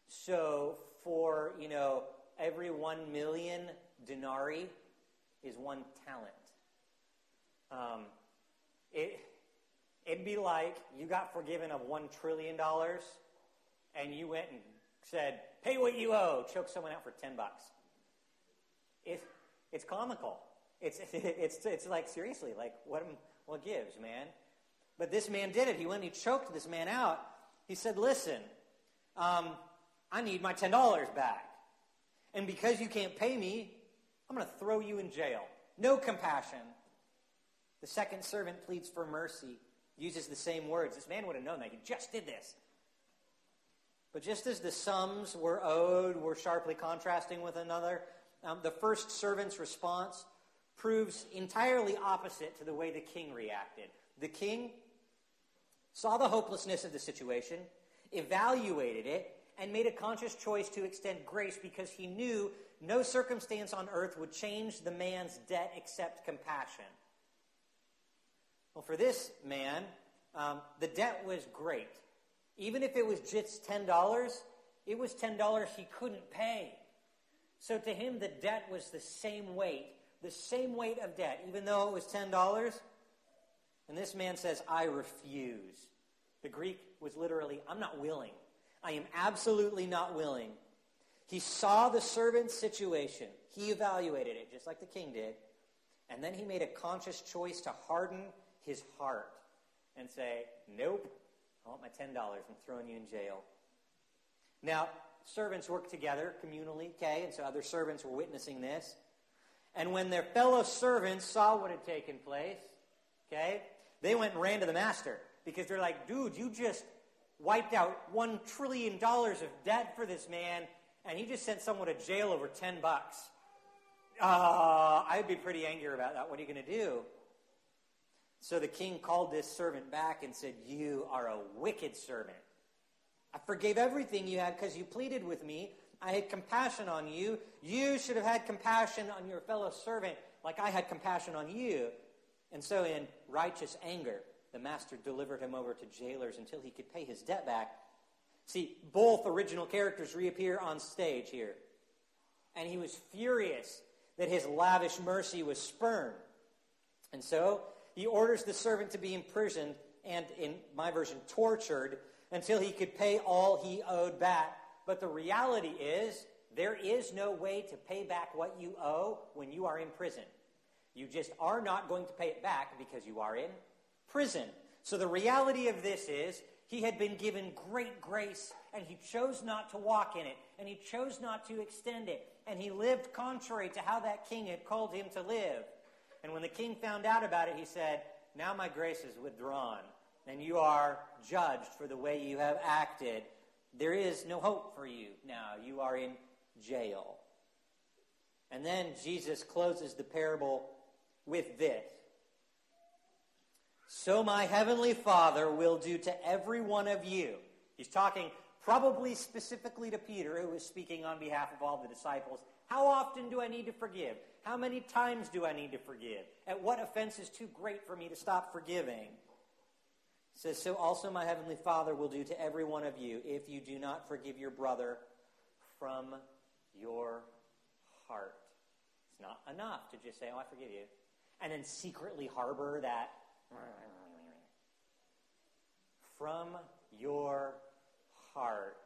So 0.09 0.79
for, 1.05 1.53
you 1.61 1.69
know, 1.69 2.05
every 2.39 2.71
one 2.71 3.13
million 3.13 3.63
denarii 4.07 4.69
is 5.43 5.57
one 5.57 5.85
talent. 6.07 6.31
Um, 7.71 8.07
it, 8.93 9.21
it'd 10.05 10.25
be 10.25 10.37
like 10.37 10.77
you 10.99 11.07
got 11.07 11.33
forgiven 11.33 11.71
of 11.71 11.83
one 11.83 12.05
trillion 12.21 12.57
dollars 12.57 13.03
and 13.95 14.15
you 14.15 14.29
went 14.29 14.47
and 14.51 14.61
said, 15.03 15.41
pay 15.63 15.79
what 15.79 15.99
you 15.99 16.13
owe, 16.13 16.45
choke 16.53 16.69
someone 16.69 16.93
out 16.93 17.03
for 17.03 17.11
10 17.11 17.37
bucks. 17.37 17.65
It, 19.05 19.23
it's 19.73 19.85
comical. 19.85 20.39
It's, 20.81 21.01
it's, 21.13 21.65
it's 21.65 21.87
like, 21.87 22.09
seriously, 22.09 22.51
like, 22.57 22.75
what, 22.87 23.07
what 23.47 23.65
gives, 23.65 23.99
man? 24.01 24.27
But 24.99 25.11
this 25.11 25.29
man 25.29 25.51
did 25.51 25.69
it. 25.69 25.77
He 25.77 25.87
went 25.87 26.05
and 26.05 26.13
he 26.13 26.21
choked 26.21 26.53
this 26.53 26.69
man 26.69 26.87
out 26.87 27.21
he 27.71 27.77
said, 27.77 27.97
Listen, 27.97 28.41
um, 29.17 29.51
I 30.11 30.23
need 30.23 30.43
my 30.43 30.53
$10 30.53 31.15
back. 31.15 31.45
And 32.35 32.45
because 32.45 32.81
you 32.81 32.89
can't 32.89 33.17
pay 33.17 33.37
me, 33.37 33.71
I'm 34.31 34.37
going 34.37 34.47
to 34.47 34.53
throw 34.61 34.79
you 34.79 34.99
in 34.99 35.11
jail. 35.11 35.41
No 35.77 35.97
compassion. 35.97 36.61
The 37.81 37.89
second 37.89 38.25
servant 38.25 38.65
pleads 38.65 38.89
for 38.89 39.05
mercy, 39.05 39.59
uses 39.99 40.29
the 40.29 40.37
same 40.37 40.69
words. 40.69 40.95
This 40.95 41.09
man 41.09 41.27
would 41.27 41.35
have 41.35 41.45
known 41.45 41.59
that. 41.59 41.73
He 41.73 41.79
just 41.85 42.13
did 42.13 42.27
this. 42.27 42.55
But 44.13 44.23
just 44.23 44.47
as 44.47 44.61
the 44.61 44.71
sums 44.71 45.37
were 45.37 45.61
owed 45.65 46.17
were 46.17 46.37
sharply 46.37 46.75
contrasting 46.75 47.43
with 47.43 47.57
another, 47.57 48.03
um, 48.45 48.59
the 48.63 48.71
first 48.71 49.11
servant's 49.11 49.59
response 49.59 50.25
proves 50.77 51.27
entirely 51.33 51.97
opposite 52.03 52.57
to 52.59 52.65
the 52.65 52.75
way 52.75 52.91
the 52.91 53.01
king 53.01 53.35
reacted. 53.35 53.89
The 54.21 54.29
king 54.29 54.71
saw 55.93 56.17
the 56.17 56.29
hopelessness 56.29 56.85
of 56.85 56.93
the 56.93 56.99
situation, 56.99 57.59
evaluated 58.13 59.07
it, 59.07 59.35
and 59.59 59.73
made 59.73 59.87
a 59.87 59.93
conscious 59.93 60.35
choice 60.35 60.69
to 60.71 60.85
extend 60.85 61.19
grace 61.27 61.59
because 61.61 61.91
he 61.91 62.07
knew 62.07 62.51
no 62.81 63.03
circumstance 63.03 63.73
on 63.73 63.89
earth 63.93 64.19
would 64.19 64.33
change 64.33 64.81
the 64.81 64.91
man's 64.91 65.39
debt 65.49 65.73
except 65.77 66.25
compassion. 66.25 66.85
Well, 68.75 68.83
for 68.83 68.97
this 68.97 69.31
man, 69.47 69.85
um, 70.35 70.61
the 70.79 70.87
debt 70.87 71.23
was 71.27 71.47
great. 71.53 71.89
Even 72.57 72.83
if 72.83 72.97
it 72.97 73.07
was 73.07 73.21
just 73.21 73.69
$10, 73.69 74.33
it 74.87 74.99
was 74.99 75.15
$10 75.15 75.67
he 75.77 75.87
couldn't 75.99 76.31
pay. 76.31 76.75
So 77.59 77.79
to 77.79 77.91
him, 77.93 78.19
the 78.19 78.31
debt 78.41 78.67
was 78.71 78.89
the 78.91 79.01
same 79.01 79.55
weight, 79.55 79.87
the 80.23 80.31
same 80.31 80.77
weight 80.77 80.99
of 81.01 81.17
debt, 81.17 81.45
even 81.49 81.65
though 81.65 81.89
it 81.89 81.93
was 81.93 82.05
$10. 82.05 82.81
And 83.89 83.99
this 83.99 84.15
man 84.15 84.37
says, 84.37 84.63
I 84.69 84.85
refuse. 84.85 85.87
The 86.43 86.49
Greek 86.49 86.81
was 87.01 87.17
literally, 87.17 87.61
I'm 87.69 87.81
not 87.81 87.99
willing. 87.99 88.31
I 88.83 88.93
am 88.93 89.05
absolutely 89.15 89.87
not 89.87 90.15
willing. 90.15 90.51
He 91.31 91.39
saw 91.39 91.89
the 91.89 92.01
servant's 92.01 92.55
situation. 92.55 93.29
He 93.55 93.71
evaluated 93.71 94.37
it, 94.37 94.51
just 94.51 94.67
like 94.67 94.81
the 94.81 94.87
king 94.87 95.13
did. 95.13 95.35
And 96.09 96.25
then 96.25 96.35
he 96.35 96.45
made 96.45 96.61
a 96.61 96.67
conscious 96.67 97.21
choice 97.21 97.61
to 97.63 97.73
harden 97.87 98.25
his 98.67 98.83
heart 98.99 99.31
and 99.97 100.11
say, 100.11 100.47
Nope, 100.77 101.09
I 101.65 101.71
want 101.71 101.83
my 101.83 101.89
$10. 101.89 102.17
I'm 102.17 102.41
throwing 102.67 102.89
you 102.89 102.97
in 102.97 103.09
jail. 103.09 103.43
Now, 104.61 104.89
servants 105.25 105.69
work 105.69 105.89
together 105.89 106.35
communally, 106.45 106.91
okay? 106.97 107.23
And 107.25 107.33
so 107.33 107.45
other 107.45 107.63
servants 107.63 108.05
were 108.05 108.11
witnessing 108.11 108.61
this. 108.61 108.97
And 109.77 109.93
when 109.93 110.11
their 110.11 110.25
fellow 110.25 110.65
servants 110.65 111.25
saw 111.25 111.57
what 111.57 111.71
had 111.71 111.85
taken 111.85 112.17
place, 112.27 112.59
okay, 113.33 113.63
they 114.03 114.17
went 114.17 114.33
and 114.33 114.43
ran 114.43 114.61
to 114.61 114.67
the 114.67 114.73
master 114.73 115.19
because 115.45 115.67
they're 115.67 115.79
like, 115.79 116.09
dude, 116.09 116.37
you 116.37 116.51
just 116.51 116.85
wiped 117.39 117.73
out 117.73 118.13
$1 118.13 118.41
trillion 118.57 118.95
of 119.03 119.49
debt 119.65 119.95
for 119.97 120.07
this 120.07 120.29
man, 120.29 120.63
and 121.05 121.19
he 121.19 121.27
just 121.27 121.45
sent 121.45 121.61
someone 121.61 121.87
to 121.87 121.95
jail 121.95 122.29
over 122.29 122.49
10 122.49 122.81
bucks. 122.81 123.29
Uh, 124.21 125.03
I'd 125.09 125.27
be 125.27 125.37
pretty 125.37 125.67
angry 125.67 125.95
about 125.95 126.15
that. 126.15 126.29
What 126.29 126.39
are 126.39 126.43
you 126.43 126.53
going 126.53 126.65
to 126.65 126.71
do? 126.71 127.01
So 128.41 128.59
the 128.59 128.69
king 128.69 128.99
called 128.99 129.33
this 129.33 129.47
servant 129.51 129.91
back 129.91 130.23
and 130.23 130.35
said, 130.35 130.55
You 130.67 131.07
are 131.11 131.29
a 131.29 131.39
wicked 131.57 131.97
servant. 131.97 132.37
I 133.35 133.39
forgave 133.47 133.79
everything 133.79 134.27
you 134.27 134.39
had 134.39 134.59
because 134.59 134.77
you 134.77 134.85
pleaded 134.85 135.25
with 135.25 135.45
me. 135.45 135.73
I 136.03 136.13
had 136.13 136.31
compassion 136.31 136.89
on 136.89 137.07
you. 137.09 137.39
You 137.63 137.99
should 137.99 138.17
have 138.17 138.25
had 138.25 138.47
compassion 138.47 139.07
on 139.17 139.29
your 139.29 139.41
fellow 139.41 139.71
servant 139.71 140.17
like 140.43 140.59
I 140.59 140.71
had 140.71 140.89
compassion 140.89 141.35
on 141.35 141.49
you. 141.49 141.89
And 142.53 142.65
so, 142.65 142.85
in 142.85 143.07
righteous 143.29 143.77
anger, 143.85 144.23
the 144.53 144.59
master 144.59 144.97
delivered 144.97 145.41
him 145.41 145.55
over 145.55 145.75
to 145.75 145.87
jailers 145.87 146.39
until 146.39 146.61
he 146.61 146.71
could 146.71 146.93
pay 146.93 147.05
his 147.05 147.23
debt 147.23 147.47
back. 147.47 147.73
See, 148.51 148.79
both 148.93 149.27
original 149.27 149.65
characters 149.65 150.17
reappear 150.17 150.59
on 150.59 150.81
stage 150.81 151.31
here. 151.31 151.55
And 152.57 152.69
he 152.69 152.79
was 152.79 152.99
furious 153.13 153.81
that 154.19 154.29
his 154.29 154.45
lavish 154.45 154.99
mercy 154.99 155.45
was 155.45 155.57
spurned. 155.63 156.17
And 157.13 157.23
so 157.23 157.61
he 157.95 158.07
orders 158.07 158.43
the 158.43 158.53
servant 158.53 158.91
to 158.91 158.99
be 158.99 159.15
imprisoned 159.15 159.77
and, 160.05 160.27
in 160.37 160.57
my 160.77 160.91
version, 160.91 161.19
tortured 161.29 161.99
until 162.33 162.59
he 162.59 162.73
could 162.73 162.99
pay 162.99 163.21
all 163.21 163.63
he 163.63 163.83
owed 163.89 164.19
back. 164.19 164.59
But 164.85 164.99
the 164.99 165.07
reality 165.07 165.69
is, 165.69 166.27
there 166.57 166.75
is 166.75 167.13
no 167.15 167.31
way 167.31 167.65
to 167.71 167.77
pay 167.77 168.03
back 168.03 168.37
what 168.37 168.57
you 168.59 168.75
owe 168.83 169.21
when 169.35 169.53
you 169.53 169.67
are 169.67 169.79
in 169.79 169.91
prison. 169.97 170.25
You 170.97 171.07
just 171.07 171.31
are 171.39 171.61
not 171.61 171.89
going 171.89 172.05
to 172.07 172.13
pay 172.15 172.27
it 172.27 172.43
back 172.43 172.77
because 172.79 173.07
you 173.07 173.21
are 173.21 173.37
in 173.37 173.51
prison. 174.09 174.47
So 174.83 174.99
the 174.99 175.07
reality 175.07 175.69
of 175.69 175.85
this 175.85 176.09
is 176.09 176.43
he 176.71 176.83
had 176.83 176.99
been 176.99 177.17
given 177.17 177.51
great 177.71 178.01
grace 178.01 178.53
and 178.73 178.85
he 178.87 178.97
chose 179.11 179.43
not 179.43 179.71
to 179.71 179.77
walk 179.77 180.15
in 180.17 180.25
it 180.25 180.37
and 180.59 180.69
he 180.69 180.77
chose 180.77 181.19
not 181.21 181.47
to 181.49 181.61
extend 181.61 182.09
it 182.09 182.29
and 182.47 182.63
he 182.63 182.71
lived 182.71 183.13
contrary 183.13 183.69
to 183.71 183.81
how 183.81 183.99
that 184.01 184.29
king 184.29 184.47
had 184.47 184.65
called 184.65 184.95
him 184.95 185.07
to 185.13 185.21
live. 185.21 185.65
And 186.23 186.33
when 186.33 186.43
the 186.43 186.49
king 186.49 186.77
found 186.77 187.07
out 187.07 187.25
about 187.25 187.49
it, 187.49 187.55
he 187.57 187.65
said, 187.65 188.03
Now 188.37 188.55
my 188.55 188.69
grace 188.69 189.01
is 189.01 189.19
withdrawn 189.21 189.79
and 190.29 190.41
you 190.41 190.59
are 190.59 191.01
judged 191.29 191.75
for 191.77 191.89
the 191.89 191.97
way 191.97 192.25
you 192.25 192.39
have 192.39 192.59
acted. 192.65 193.25
There 193.77 193.95
is 193.95 194.25
no 194.29 194.39
hope 194.39 194.77
for 194.77 194.87
you 194.87 195.09
now. 195.27 195.55
You 195.65 195.81
are 195.81 195.97
in 195.97 196.13
jail. 196.63 197.17
And 198.53 198.65
then 198.65 198.87
Jesus 199.03 199.43
closes 199.43 199.95
the 199.95 200.05
parable 200.05 200.71
with 201.27 201.59
this 201.59 201.85
So 203.93 204.23
my 204.23 204.45
heavenly 204.45 204.95
Father 204.95 205.51
will 205.51 205.77
do 205.77 205.99
to 205.99 206.27
every 206.27 206.61
one 206.61 206.87
of 206.87 207.05
you. 207.05 207.35
He's 207.77 207.89
talking 207.89 208.31
probably 208.63 209.17
specifically 209.17 209.91
to 209.91 209.99
Peter, 209.99 210.41
who 210.41 210.51
was 210.51 210.65
speaking 210.65 211.05
on 211.05 211.19
behalf 211.19 211.49
of 211.53 211.61
all 211.61 211.83
the 211.83 211.93
disciples. 211.93 212.39
How 212.67 212.87
often 212.87 213.29
do 213.31 213.41
I 213.41 213.49
need 213.49 213.67
to 213.67 213.73
forgive? 213.73 214.15
How 214.45 214.57
many 214.57 214.79
times 214.79 215.29
do 215.29 215.45
I 215.45 215.53
need 215.53 215.73
to 215.73 215.79
forgive? 215.79 216.25
At 216.47 216.63
what 216.63 216.81
offense 216.81 217.19
is 217.19 217.29
too 217.29 217.49
great 217.53 217.85
for 217.85 217.97
me 217.97 218.09
to 218.09 218.15
stop 218.15 218.53
forgiving? 218.53 219.09
Says, 220.37 220.63
So 220.63 220.77
also 220.77 221.11
my 221.11 221.25
heavenly 221.25 221.57
Father 221.57 221.93
will 221.93 222.09
do 222.09 222.23
to 222.23 222.41
every 222.41 222.63
one 222.63 222.85
of 222.85 222.97
you 222.97 223.21
if 223.25 223.49
you 223.49 223.61
do 223.61 223.81
not 223.81 224.07
forgive 224.07 224.39
your 224.39 224.51
brother 224.51 224.99
from 225.81 226.15
your 226.81 227.25
heart. 228.07 228.37
It's 229.11 229.21
not 229.21 229.41
enough 229.53 229.91
to 229.91 229.97
just 229.97 230.21
say, 230.21 230.27
Oh, 230.33 230.39
I 230.39 230.45
forgive 230.49 230.71
you, 230.71 230.85
and 231.41 231.51
then 231.51 231.65
secretly 231.65 232.31
harbor 232.33 232.79
that 232.83 233.11
from 236.21 236.49
your 236.99 237.55
heart. 238.35 238.77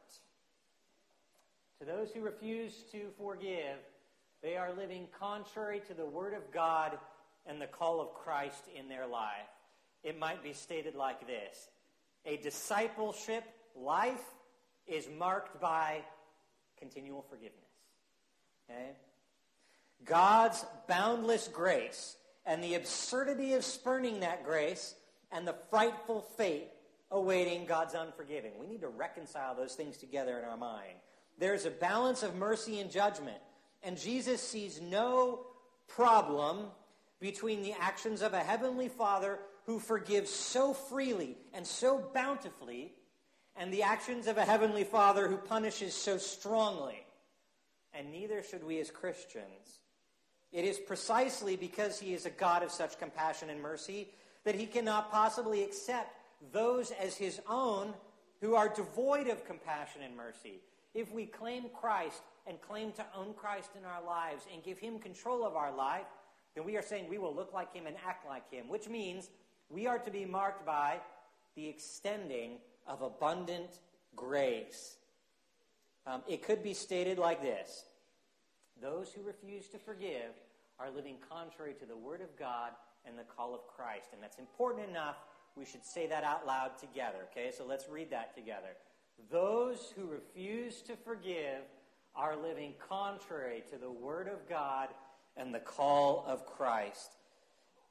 To 1.79 1.85
those 1.85 2.09
who 2.11 2.21
refuse 2.21 2.83
to 2.93 3.09
forgive, 3.17 3.77
they 4.41 4.55
are 4.55 4.71
living 4.73 5.07
contrary 5.19 5.81
to 5.87 5.93
the 5.93 6.05
Word 6.05 6.33
of 6.33 6.49
God 6.53 6.97
and 7.45 7.61
the 7.61 7.67
call 7.67 7.99
of 7.99 8.13
Christ 8.13 8.63
in 8.73 8.87
their 8.87 9.05
life. 9.05 9.49
It 10.01 10.17
might 10.17 10.41
be 10.41 10.53
stated 10.53 10.95
like 10.95 11.27
this 11.27 11.67
A 12.25 12.37
discipleship 12.37 13.43
life 13.75 14.23
is 14.87 15.09
marked 15.17 15.59
by 15.59 16.03
continual 16.79 17.25
forgiveness. 17.29 17.53
Okay? 18.69 18.91
God's 20.05 20.63
boundless 20.87 21.49
grace 21.49 22.15
and 22.45 22.63
the 22.63 22.75
absurdity 22.75 23.53
of 23.53 23.65
spurning 23.65 24.19
that 24.19 24.45
grace 24.45 24.95
and 25.31 25.47
the 25.47 25.55
frightful 25.69 26.21
fate 26.37 26.69
awaiting 27.11 27.65
God's 27.65 27.93
unforgiving. 27.93 28.51
We 28.59 28.67
need 28.67 28.81
to 28.81 28.87
reconcile 28.87 29.55
those 29.55 29.75
things 29.75 29.97
together 29.97 30.37
in 30.37 30.45
our 30.45 30.57
mind. 30.57 30.93
There's 31.37 31.65
a 31.65 31.71
balance 31.71 32.23
of 32.23 32.35
mercy 32.35 32.79
and 32.79 32.89
judgment, 32.89 33.37
and 33.83 33.97
Jesus 33.97 34.41
sees 34.41 34.81
no 34.81 35.47
problem 35.87 36.67
between 37.19 37.61
the 37.61 37.73
actions 37.79 38.21
of 38.21 38.33
a 38.33 38.39
heavenly 38.39 38.89
Father 38.89 39.39
who 39.65 39.79
forgives 39.79 40.29
so 40.29 40.73
freely 40.73 41.37
and 41.53 41.65
so 41.65 42.03
bountifully 42.13 42.93
and 43.55 43.73
the 43.73 43.83
actions 43.83 44.27
of 44.27 44.37
a 44.37 44.45
heavenly 44.45 44.83
Father 44.83 45.27
who 45.27 45.37
punishes 45.37 45.93
so 45.93 46.17
strongly. 46.17 47.05
And 47.93 48.11
neither 48.11 48.43
should 48.43 48.63
we 48.63 48.79
as 48.79 48.91
Christians. 48.91 49.79
It 50.51 50.65
is 50.65 50.79
precisely 50.79 51.55
because 51.55 51.99
he 51.99 52.13
is 52.13 52.25
a 52.25 52.29
God 52.29 52.63
of 52.63 52.71
such 52.71 52.97
compassion 52.97 53.49
and 53.49 53.61
mercy 53.61 54.09
that 54.43 54.55
he 54.55 54.65
cannot 54.65 55.11
possibly 55.11 55.63
accept 55.63 56.15
those 56.51 56.91
as 56.91 57.15
his 57.15 57.41
own 57.49 57.93
who 58.41 58.55
are 58.55 58.69
devoid 58.69 59.27
of 59.27 59.45
compassion 59.45 60.01
and 60.03 60.15
mercy. 60.15 60.61
If 60.93 61.11
we 61.11 61.25
claim 61.25 61.65
Christ 61.73 62.21
and 62.47 62.61
claim 62.61 62.91
to 62.93 63.05
own 63.15 63.33
Christ 63.33 63.71
in 63.77 63.83
our 63.85 64.03
lives 64.03 64.45
and 64.53 64.63
give 64.63 64.77
him 64.79 64.99
control 64.99 65.45
of 65.45 65.55
our 65.55 65.75
life, 65.75 66.05
then 66.55 66.63
we 66.63 66.77
are 66.77 66.81
saying 66.81 67.09
we 67.09 67.17
will 67.17 67.35
look 67.35 67.53
like 67.53 67.73
him 67.73 67.87
and 67.87 67.95
act 68.07 68.25
like 68.25 68.49
him, 68.49 68.69
which 68.69 68.87
means 68.87 69.29
we 69.69 69.87
are 69.87 69.99
to 69.99 70.11
be 70.11 70.25
marked 70.25 70.65
by 70.65 70.99
the 71.55 71.67
extending 71.67 72.59
of 72.87 73.01
abundant 73.01 73.79
grace. 74.15 74.97
Um, 76.07 76.21
it 76.27 76.43
could 76.43 76.63
be 76.63 76.73
stated 76.73 77.17
like 77.17 77.41
this 77.41 77.85
Those 78.81 79.11
who 79.11 79.23
refuse 79.23 79.67
to 79.69 79.77
forgive 79.77 80.31
are 80.79 80.91
living 80.91 81.17
contrary 81.29 81.73
to 81.79 81.85
the 81.85 81.95
Word 81.95 82.21
of 82.21 82.37
God 82.37 82.71
and 83.05 83.17
the 83.17 83.23
call 83.23 83.53
of 83.53 83.67
Christ. 83.67 84.09
And 84.13 84.21
that's 84.21 84.39
important 84.39 84.89
enough 84.89 85.17
we 85.55 85.65
should 85.65 85.85
say 85.85 86.07
that 86.07 86.23
out 86.23 86.45
loud 86.45 86.77
together. 86.77 87.27
Okay, 87.31 87.51
so 87.57 87.65
let's 87.65 87.87
read 87.87 88.11
that 88.11 88.35
together. 88.35 88.75
Those 89.31 89.93
who 89.95 90.07
refuse 90.07 90.81
to 90.81 90.95
forgive 90.97 91.61
are 92.15 92.35
living 92.35 92.73
contrary 92.89 93.63
to 93.71 93.77
the 93.77 93.91
Word 93.91 94.27
of 94.27 94.47
God 94.49 94.89
and 95.37 95.53
the 95.53 95.59
call 95.59 96.25
of 96.27 96.45
Christ. 96.45 97.15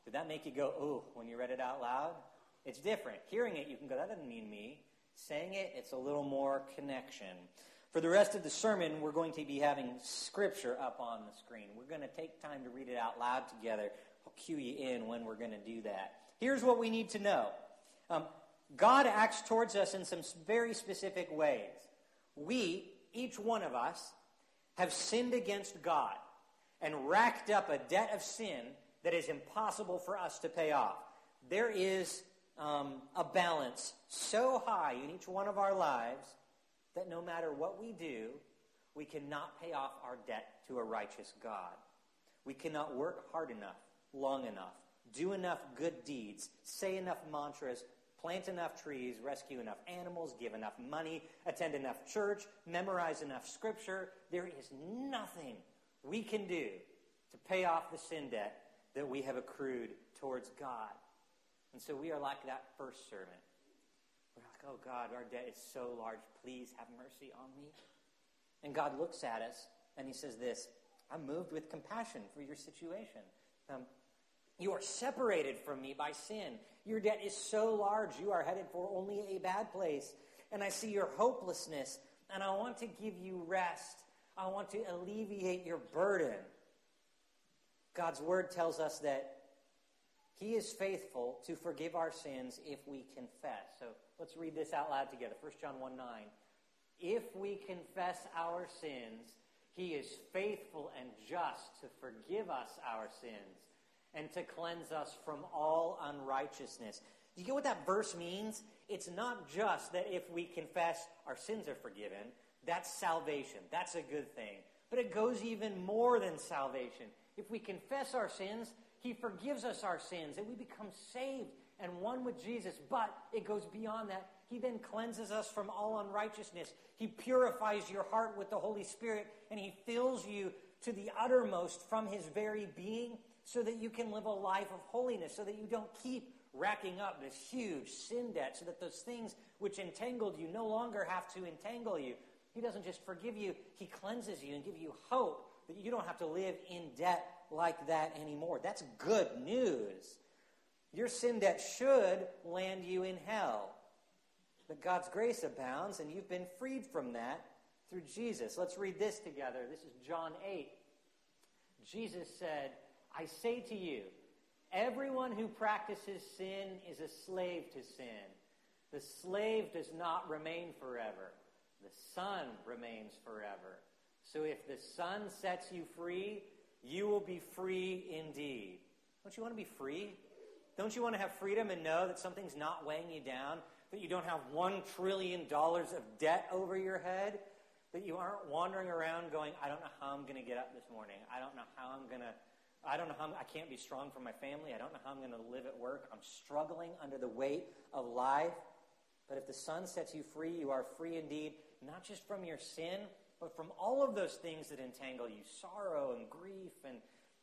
Did 0.05 0.15
that 0.15 0.29
make 0.29 0.45
you 0.45 0.53
go, 0.53 0.75
ooh, 0.81 1.03
when 1.15 1.27
you 1.27 1.39
read 1.39 1.51
it 1.51 1.61
out 1.61 1.81
loud? 1.81 2.13
It's 2.67 2.79
different. 2.79 3.19
Hearing 3.31 3.57
it, 3.57 3.69
you 3.69 3.77
can 3.77 3.89
go, 3.89 3.97
that 3.97 4.09
doesn't 4.09 4.29
mean 4.29 4.51
me. 4.51 4.81
Saying 5.15 5.55
it, 5.55 5.73
it's 5.77 5.93
a 5.93 5.97
little 5.97 6.23
more 6.23 6.63
connection. 6.75 7.37
For 7.95 8.01
the 8.01 8.09
rest 8.09 8.35
of 8.35 8.43
the 8.43 8.51
sermon, 8.51 9.01
we're 9.01 9.13
going 9.13 9.35
to 9.35 9.45
be 9.45 9.61
having 9.61 9.89
scripture 10.03 10.77
up 10.83 10.97
on 10.99 11.21
the 11.31 11.33
screen. 11.39 11.69
We're 11.77 11.85
going 11.85 12.01
to 12.01 12.17
take 12.17 12.43
time 12.43 12.65
to 12.65 12.71
read 12.71 12.89
it 12.89 12.97
out 12.97 13.21
loud 13.21 13.45
together. 13.49 13.89
I'll 14.27 14.33
cue 14.33 14.57
you 14.57 14.77
in 14.77 15.07
when 15.07 15.25
we're 15.25 15.37
going 15.37 15.53
to 15.53 15.65
do 15.65 15.81
that. 15.83 16.15
Here's 16.41 16.65
what 16.65 16.81
we 16.81 16.91
need 16.91 17.11
to 17.11 17.21
know 17.21 17.47
um, 18.11 18.25
God 18.77 19.07
acts 19.07 19.43
towards 19.43 19.77
us 19.77 19.95
in 19.95 20.05
some 20.05 20.23
very 20.45 20.75
specific 20.75 21.29
ways. 21.31 21.71
We, 22.35 22.91
each 23.13 23.39
one 23.39 23.63
of 23.63 23.75
us, 23.75 24.13
have 24.77 24.93
sinned 24.93 25.33
against 25.33 25.81
God 25.81 26.17
and 26.83 27.09
racked 27.09 27.49
up 27.49 27.71
a 27.71 27.79
debt 27.79 28.11
of 28.13 28.23
sin 28.23 28.63
that 29.05 29.15
is 29.15 29.29
impossible 29.29 30.01
for 30.01 30.19
us 30.19 30.41
to 30.41 30.49
pay 30.49 30.73
off. 30.73 30.97
There 31.49 31.71
is 31.71 32.25
um, 32.59 32.95
a 33.15 33.23
balance 33.23 33.93
so 34.09 34.65
high 34.67 34.95
in 34.95 35.11
each 35.11 35.29
one 35.29 35.47
of 35.47 35.59
our 35.59 35.77
lives 35.77 36.27
that 36.95 37.09
no 37.09 37.21
matter 37.21 37.53
what 37.53 37.81
we 37.81 37.93
do, 37.93 38.31
we 38.95 39.05
cannot 39.05 39.61
pay 39.61 39.73
off 39.73 39.93
our 40.05 40.19
debt 40.27 40.61
to 40.69 40.79
a 40.79 40.85
righteous 40.85 41.35
God. 41.43 41.75
We 42.45 42.55
cannot 42.55 42.95
work 42.95 43.31
hard 43.33 43.51
enough, 43.51 43.77
long 44.13 44.47
enough, 44.47 44.75
do 45.13 45.33
enough 45.33 45.59
good 45.75 46.05
deeds, 46.05 46.51
say 46.63 46.97
enough 46.97 47.19
mantras, 47.31 47.85
plant 48.21 48.49
enough 48.49 48.81
trees, 48.81 49.17
rescue 49.23 49.61
enough 49.61 49.79
animals, 49.87 50.35
give 50.39 50.55
enough 50.55 50.75
money, 50.91 51.25
attend 51.47 51.75
enough 51.75 52.07
church, 52.07 52.45
memorize 52.67 53.23
enough 53.23 53.47
scripture. 53.47 54.11
There 54.31 54.47
is 54.47 54.71
nothing 54.89 55.57
we 56.03 56.23
can 56.23 56.47
do 56.47 56.69
to 57.33 57.39
pay 57.49 57.65
off 57.65 57.91
the 57.91 57.99
sin 57.99 58.31
debt 58.31 58.61
that 58.95 59.09
we 59.09 59.23
have 59.23 59.37
accrued 59.37 59.91
towards 60.19 60.51
God. 60.59 60.93
And 61.73 61.83
so 61.83 61.97
we 61.97 62.13
are 62.13 62.21
like 62.21 62.47
that 62.47 62.65
first 62.79 63.11
servant. 63.11 63.31
We're 64.37 64.43
like, 64.43 64.65
oh 64.67 64.79
God, 64.85 65.11
our 65.15 65.25
debt 65.31 65.47
is 65.49 65.59
so 65.73 65.91
large. 65.99 66.19
Please 66.43 66.75
have 66.77 66.89
mercy 66.99 67.33
on 67.35 67.49
me. 67.57 67.69
And 68.63 68.75
God 68.75 68.99
looks 68.99 69.25
at 69.25 69.43
us 69.43 69.67
and 69.97 70.07
he 70.07 70.15
says 70.15 70.37
this 70.37 70.69
I'm 71.11 71.27
moved 71.27 71.53
with 71.53 71.69
compassion 71.69 72.23
for 72.35 72.43
your 72.43 72.57
situation. 72.57 73.21
Um, 73.71 73.83
you 74.59 74.73
are 74.73 74.81
separated 74.81 75.59
from 75.59 75.81
me 75.81 75.95
by 75.97 76.13
sin. 76.13 76.55
Your 76.85 77.01
debt 77.01 77.21
is 77.25 77.37
so 77.37 77.75
large, 77.75 78.11
you 78.21 78.31
are 78.31 78.43
headed 78.43 78.67
for 78.71 78.91
only 78.95 79.37
a 79.37 79.39
bad 79.39 79.73
place. 79.73 80.13
And 80.53 80.63
I 80.63 80.69
see 80.69 80.91
your 80.91 81.09
hopelessness, 81.17 81.99
and 82.33 82.43
I 82.43 82.51
want 82.51 82.79
to 82.79 82.87
give 82.87 83.15
you 83.19 83.43
rest. 83.47 84.03
I 84.37 84.49
want 84.49 84.71
to 84.71 84.79
alleviate 84.91 85.67
your 85.67 85.79
burden. 85.93 86.37
God's 87.95 88.21
word 88.21 88.51
tells 88.51 88.79
us 88.79 88.99
that 89.01 89.34
He 90.35 90.55
is 90.55 90.73
faithful 90.73 91.39
to 91.47 91.55
forgive 91.55 91.95
our 91.95 92.13
sins 92.13 92.61
if 92.67 92.81
we 92.87 93.07
confess. 93.15 93.79
So 93.79 93.87
let's 94.19 94.37
read 94.37 94.55
this 94.55 94.73
out 94.73 94.91
loud 94.91 95.11
together. 95.11 95.35
1 95.41 95.53
John 95.61 95.81
1 95.81 95.97
9. 95.97 96.07
If 97.01 97.23
we 97.37 97.57
confess 97.57 98.19
our 98.37 98.67
sins, 98.81 99.37
He 99.75 99.89
is 99.89 100.07
faithful 100.33 100.91
and 101.01 101.11
just 101.29 101.81
to 101.81 101.87
forgive 102.01 102.51
us 102.51 102.71
our 102.89 103.09
sins 103.21 103.65
and 104.15 104.33
to 104.33 104.43
cleanse 104.43 104.93
us 104.93 105.17
from 105.25 105.41
all 105.53 105.99
unrighteousness. 106.03 107.01
Do 107.35 107.41
you 107.41 107.47
get 107.47 107.55
what 107.55 107.65
that 107.65 107.85
verse 107.85 108.17
means? 108.17 108.63
It's 108.89 109.11
not 109.11 109.49
just 109.49 109.93
that 109.93 110.07
if 110.09 110.31
we 110.31 110.45
confess 110.45 111.09
our 111.27 111.37
sins 111.37 111.69
are 111.69 111.75
forgiven, 111.75 112.33
that's 112.67 112.91
salvation. 112.91 113.59
That's 113.71 113.95
a 113.95 114.03
good 114.03 114.35
thing. 114.35 114.59
But 114.91 114.99
it 114.99 115.13
goes 115.13 115.43
even 115.43 115.85
more 115.85 116.21
than 116.21 116.39
salvation. 116.39 117.07
If 117.37 117.51
we 117.51 117.59
confess 117.59 118.15
our 118.15 118.29
sins, 118.29 118.73
He 119.05 119.13
forgives 119.13 119.65
us 119.65 119.85
our 119.85 119.99
sins 119.99 120.39
and 120.39 120.49
we 120.49 120.55
become 120.55 120.87
saved 121.13 121.53
and 121.79 122.01
one 122.01 122.25
with 122.25 122.43
Jesus. 122.43 122.75
But 122.89 123.15
it 123.35 123.45
goes 123.45 123.67
beyond 123.67 124.09
that. 124.09 124.31
He 124.49 124.59
then 124.59 124.79
cleanses 124.79 125.31
us 125.31 125.47
from 125.47 125.69
all 125.69 126.01
unrighteousness. 126.01 126.73
He 126.97 127.07
purifies 127.07 127.91
your 127.91 128.05
heart 128.05 128.37
with 128.39 128.49
the 128.49 128.57
Holy 128.57 128.83
Spirit 128.83 129.27
and 129.51 129.61
He 129.61 129.75
fills 129.85 130.27
you 130.27 130.53
to 130.85 130.93
the 130.93 131.11
uttermost 131.21 131.87
from 131.89 132.07
His 132.07 132.25
very 132.35 132.67
being 132.75 133.19
so 133.45 133.63
that 133.63 133.77
you 133.77 133.91
can 133.91 134.11
live 134.11 134.25
a 134.25 134.31
life 134.31 134.73
of 134.73 134.81
holiness, 134.87 135.37
so 135.37 135.45
that 135.45 135.59
you 135.59 135.67
don't 135.67 135.91
keep 136.03 136.33
racking 136.55 136.99
up 136.99 137.21
this 137.21 137.37
huge 137.51 137.91
sin 137.91 138.33
debt, 138.33 138.57
so 138.57 138.65
that 138.65 138.81
those 138.81 139.03
things 139.05 139.37
which 139.59 139.79
entangled 139.79 140.39
you 140.39 140.49
no 140.49 140.67
longer 140.67 141.07
have 141.07 141.31
to 141.35 141.45
entangle 141.45 141.99
you. 141.99 142.15
He 142.55 142.63
doesn't 142.63 142.87
just 142.87 143.05
forgive 143.05 143.37
you, 143.37 143.55
He 143.75 143.85
cleanses 143.85 144.43
you 144.43 144.55
and 144.55 144.65
gives 144.65 144.79
you 144.79 144.95
hope 145.11 145.51
that 145.69 145.77
you 145.77 145.91
don't 145.91 146.07
have 146.07 146.19
to 146.19 146.27
live 146.27 146.55
in 146.71 146.85
debt 146.97 147.34
like 147.55 147.87
that 147.87 148.19
anymore. 148.21 148.61
That's 148.63 148.83
good 148.99 149.29
news. 149.43 150.19
Your 150.93 151.09
sin 151.09 151.41
debt 151.41 151.61
should 151.79 152.27
land 152.45 152.85
you 152.85 153.03
in 153.03 153.17
hell. 153.27 153.75
But 154.69 154.83
God's 154.83 155.09
grace 155.09 155.43
abounds, 155.43 156.01
and 156.01 156.11
you've 156.11 156.29
been 156.29 156.47
freed 156.59 156.87
from 156.87 157.13
that 157.13 157.47
through 157.91 158.03
Jesus. 158.13 158.57
Let's 158.57 158.79
read 158.79 158.99
this 158.99 159.19
together. 159.19 159.61
This 159.71 159.81
is 159.81 159.95
John 160.07 160.33
8. 160.47 160.69
Jesus 161.85 162.29
said, 162.39 162.71
I 163.17 163.27
say 163.27 163.61
to 163.69 163.75
you, 163.75 164.03
everyone 164.73 165.33
who 165.33 165.49
practices 165.49 166.23
sin 166.37 166.79
is 166.91 167.01
a 167.01 167.09
slave 167.09 167.71
to 167.75 167.83
sin. 167.83 168.31
The 168.93 169.01
slave 169.01 169.73
does 169.73 169.91
not 169.97 170.29
remain 170.31 170.69
forever, 170.79 171.33
the 171.83 171.91
Son 172.15 172.47
remains 172.65 173.13
forever. 173.25 173.81
So 174.23 174.45
if 174.45 174.67
the 174.67 174.79
Son 174.97 175.23
sets 175.29 175.71
you 175.71 175.83
free, 175.97 176.43
you 176.87 177.09
will 177.09 177.21
be 177.21 177.41
free 177.55 178.05
indeed. 178.11 178.79
Don't 179.23 179.37
you 179.37 179.43
want 179.43 179.55
to 179.55 179.57
be 179.57 179.69
free? 179.79 180.15
Don't 180.77 180.95
you 180.95 181.03
want 181.03 181.15
to 181.15 181.21
have 181.21 181.33
freedom 181.33 181.71
and 181.71 181.83
know 181.83 182.07
that 182.07 182.19
something's 182.19 182.57
not 182.57 182.85
weighing 182.87 183.11
you 183.11 183.21
down? 183.21 183.59
That 183.91 184.01
you 184.01 184.09
don't 184.09 184.25
have 184.25 184.41
one 184.53 184.83
trillion 184.97 185.49
dollars 185.49 185.93
of 185.93 186.03
debt 186.19 186.47
over 186.53 186.77
your 186.77 186.99
head? 186.99 187.39
That 187.93 188.05
you 188.05 188.17
aren't 188.17 188.51
wandering 188.51 188.89
around 188.89 189.31
going, 189.31 189.53
I 189.63 189.69
don't 189.69 189.81
know 189.81 189.93
how 190.01 190.15
I'm 190.15 190.23
going 190.23 190.35
to 190.35 190.43
get 190.43 190.59
up 190.59 190.75
this 190.75 190.85
morning. 190.93 191.17
I 191.35 191.39
don't 191.39 191.55
know 191.55 191.63
how 191.77 191.91
I'm 191.95 192.09
going 192.09 192.21
to, 192.21 192.35
I 192.87 192.97
don't 192.97 193.09
know 193.09 193.15
how 193.17 193.27
I'm, 193.27 193.33
I 193.39 193.45
can't 193.45 193.71
be 193.71 193.77
strong 193.77 194.11
for 194.13 194.21
my 194.21 194.33
family. 194.33 194.75
I 194.75 194.79
don't 194.79 194.93
know 194.93 194.99
how 195.05 195.13
I'm 195.13 195.19
going 195.19 195.31
to 195.31 195.51
live 195.51 195.65
at 195.65 195.79
work. 195.79 196.09
I'm 196.13 196.19
struggling 196.21 196.91
under 197.03 197.19
the 197.19 197.29
weight 197.29 197.67
of 197.93 198.05
life. 198.07 198.53
But 199.29 199.39
if 199.39 199.47
the 199.47 199.55
son 199.55 199.87
sets 199.87 200.15
you 200.15 200.23
free, 200.35 200.55
you 200.59 200.71
are 200.71 200.85
free 200.99 201.17
indeed, 201.17 201.53
not 201.87 202.05
just 202.05 202.27
from 202.27 202.45
your 202.45 202.59
sin, 202.59 203.01
but 203.45 203.55
from 203.55 203.73
all 203.79 204.03
of 204.03 204.15
those 204.15 204.39
things 204.41 204.69
that 204.69 204.81
entangle 204.81 205.29
you 205.29 205.43
sorrow 205.61 206.17
and 206.17 206.31
grief 206.31 206.73
and 206.89 206.97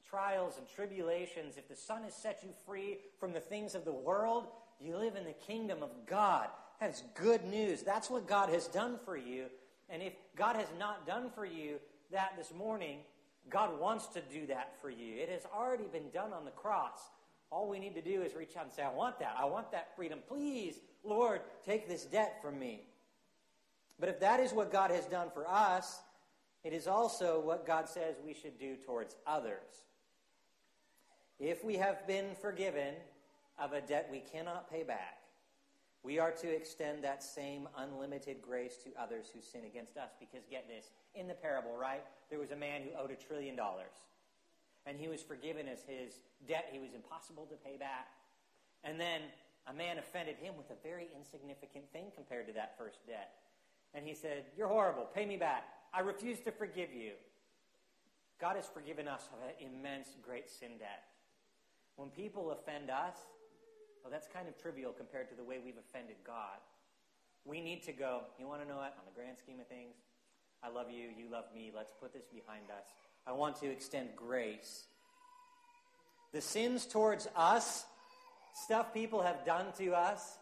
trials 0.09 0.57
and 0.57 0.67
tribulations. 0.67 1.57
If 1.57 1.69
the 1.69 1.75
Son 1.75 2.01
has 2.05 2.15
set 2.15 2.39
you 2.41 2.49
free 2.65 2.97
from 3.19 3.33
the 3.33 3.39
things 3.39 3.75
of 3.75 3.85
the 3.85 3.91
world, 3.91 4.47
you 4.79 4.97
live 4.97 5.15
in 5.15 5.25
the 5.25 5.35
kingdom 5.45 5.83
of 5.83 5.91
God. 6.07 6.47
That's 6.79 7.03
good 7.13 7.45
news. 7.45 7.83
That's 7.83 8.09
what 8.09 8.27
God 8.27 8.49
has 8.49 8.65
done 8.65 8.97
for 9.05 9.15
you. 9.15 9.45
And 9.89 10.01
if 10.01 10.13
God 10.35 10.55
has 10.55 10.69
not 10.79 11.05
done 11.05 11.29
for 11.35 11.45
you 11.45 11.75
that 12.11 12.33
this 12.35 12.51
morning, 12.51 13.01
God 13.47 13.79
wants 13.79 14.07
to 14.07 14.21
do 14.21 14.47
that 14.47 14.81
for 14.81 14.89
you. 14.89 15.21
It 15.21 15.29
has 15.29 15.45
already 15.55 15.85
been 15.85 16.09
done 16.11 16.33
on 16.33 16.45
the 16.45 16.51
cross. 16.51 17.11
All 17.51 17.69
we 17.69 17.77
need 17.77 17.93
to 17.93 18.01
do 18.01 18.23
is 18.23 18.33
reach 18.33 18.57
out 18.57 18.63
and 18.63 18.73
say, 18.73 18.81
I 18.81 18.91
want 18.91 19.19
that. 19.19 19.35
I 19.37 19.45
want 19.45 19.71
that 19.71 19.95
freedom. 19.95 20.17
Please, 20.27 20.79
Lord, 21.03 21.41
take 21.63 21.87
this 21.87 22.05
debt 22.05 22.39
from 22.41 22.57
me. 22.57 22.87
But 24.01 24.09
if 24.09 24.19
that 24.19 24.39
is 24.39 24.51
what 24.51 24.71
God 24.71 24.89
has 24.89 25.05
done 25.05 25.29
for 25.31 25.47
us, 25.47 25.99
it 26.63 26.73
is 26.73 26.87
also 26.87 27.39
what 27.39 27.67
God 27.67 27.87
says 27.87 28.15
we 28.25 28.33
should 28.33 28.59
do 28.59 28.75
towards 28.75 29.15
others. 29.27 29.85
If 31.39 31.63
we 31.63 31.75
have 31.75 32.07
been 32.07 32.33
forgiven 32.41 32.95
of 33.59 33.73
a 33.73 33.81
debt 33.81 34.09
we 34.11 34.19
cannot 34.19 34.71
pay 34.71 34.81
back, 34.81 35.19
we 36.01 36.17
are 36.17 36.31
to 36.31 36.49
extend 36.49 37.03
that 37.03 37.21
same 37.21 37.69
unlimited 37.77 38.41
grace 38.41 38.75
to 38.83 38.89
others 38.99 39.27
who 39.31 39.39
sin 39.39 39.61
against 39.65 39.97
us. 39.97 40.09
Because 40.19 40.47
get 40.49 40.67
this, 40.67 40.89
in 41.13 41.27
the 41.27 41.35
parable, 41.35 41.77
right, 41.79 42.03
there 42.31 42.39
was 42.39 42.49
a 42.49 42.55
man 42.55 42.81
who 42.81 42.99
owed 42.99 43.11
a 43.11 43.15
trillion 43.15 43.55
dollars. 43.55 43.93
And 44.87 44.97
he 44.99 45.09
was 45.09 45.21
forgiven 45.21 45.67
as 45.67 45.83
his 45.83 46.13
debt 46.47 46.69
he 46.71 46.79
was 46.79 46.95
impossible 46.95 47.45
to 47.51 47.55
pay 47.55 47.77
back. 47.77 48.07
And 48.83 48.99
then 48.99 49.21
a 49.67 49.73
man 49.73 49.99
offended 49.99 50.37
him 50.37 50.55
with 50.57 50.71
a 50.71 50.81
very 50.81 51.07
insignificant 51.15 51.85
thing 51.93 52.05
compared 52.15 52.47
to 52.47 52.53
that 52.53 52.75
first 52.79 53.05
debt. 53.05 53.33
And 53.93 54.05
he 54.05 54.13
said, 54.13 54.45
You're 54.57 54.67
horrible. 54.67 55.07
Pay 55.13 55.25
me 55.25 55.37
back. 55.37 55.65
I 55.93 56.01
refuse 56.01 56.39
to 56.41 56.51
forgive 56.51 56.93
you. 56.93 57.11
God 58.39 58.55
has 58.55 58.65
forgiven 58.65 59.07
us 59.07 59.29
of 59.33 59.39
an 59.47 59.53
immense, 59.59 60.07
great 60.21 60.49
sin 60.49 60.71
debt. 60.79 61.03
When 61.95 62.09
people 62.09 62.51
offend 62.51 62.89
us, 62.89 63.15
well, 64.03 64.11
that's 64.11 64.27
kind 64.27 64.47
of 64.47 64.57
trivial 64.59 64.91
compared 64.91 65.29
to 65.29 65.35
the 65.35 65.43
way 65.43 65.57
we've 65.63 65.77
offended 65.77 66.15
God. 66.25 66.57
We 67.45 67.61
need 67.61 67.83
to 67.83 67.91
go, 67.91 68.21
you 68.39 68.47
want 68.47 68.61
to 68.61 68.67
know 68.67 68.77
what? 68.77 68.95
On 68.97 69.05
the 69.05 69.15
grand 69.15 69.37
scheme 69.37 69.59
of 69.59 69.67
things, 69.67 69.95
I 70.63 70.69
love 70.69 70.87
you, 70.89 71.09
you 71.15 71.29
love 71.31 71.45
me, 71.53 71.71
let's 71.75 71.91
put 71.99 72.13
this 72.13 72.25
behind 72.25 72.69
us. 72.69 72.85
I 73.25 73.31
want 73.31 73.55
to 73.57 73.69
extend 73.69 74.09
grace. 74.15 74.85
The 76.33 76.41
sins 76.41 76.85
towards 76.85 77.27
us, 77.35 77.85
stuff 78.53 78.93
people 78.93 79.21
have 79.21 79.45
done 79.45 79.67
to 79.77 79.93
us 79.93 80.37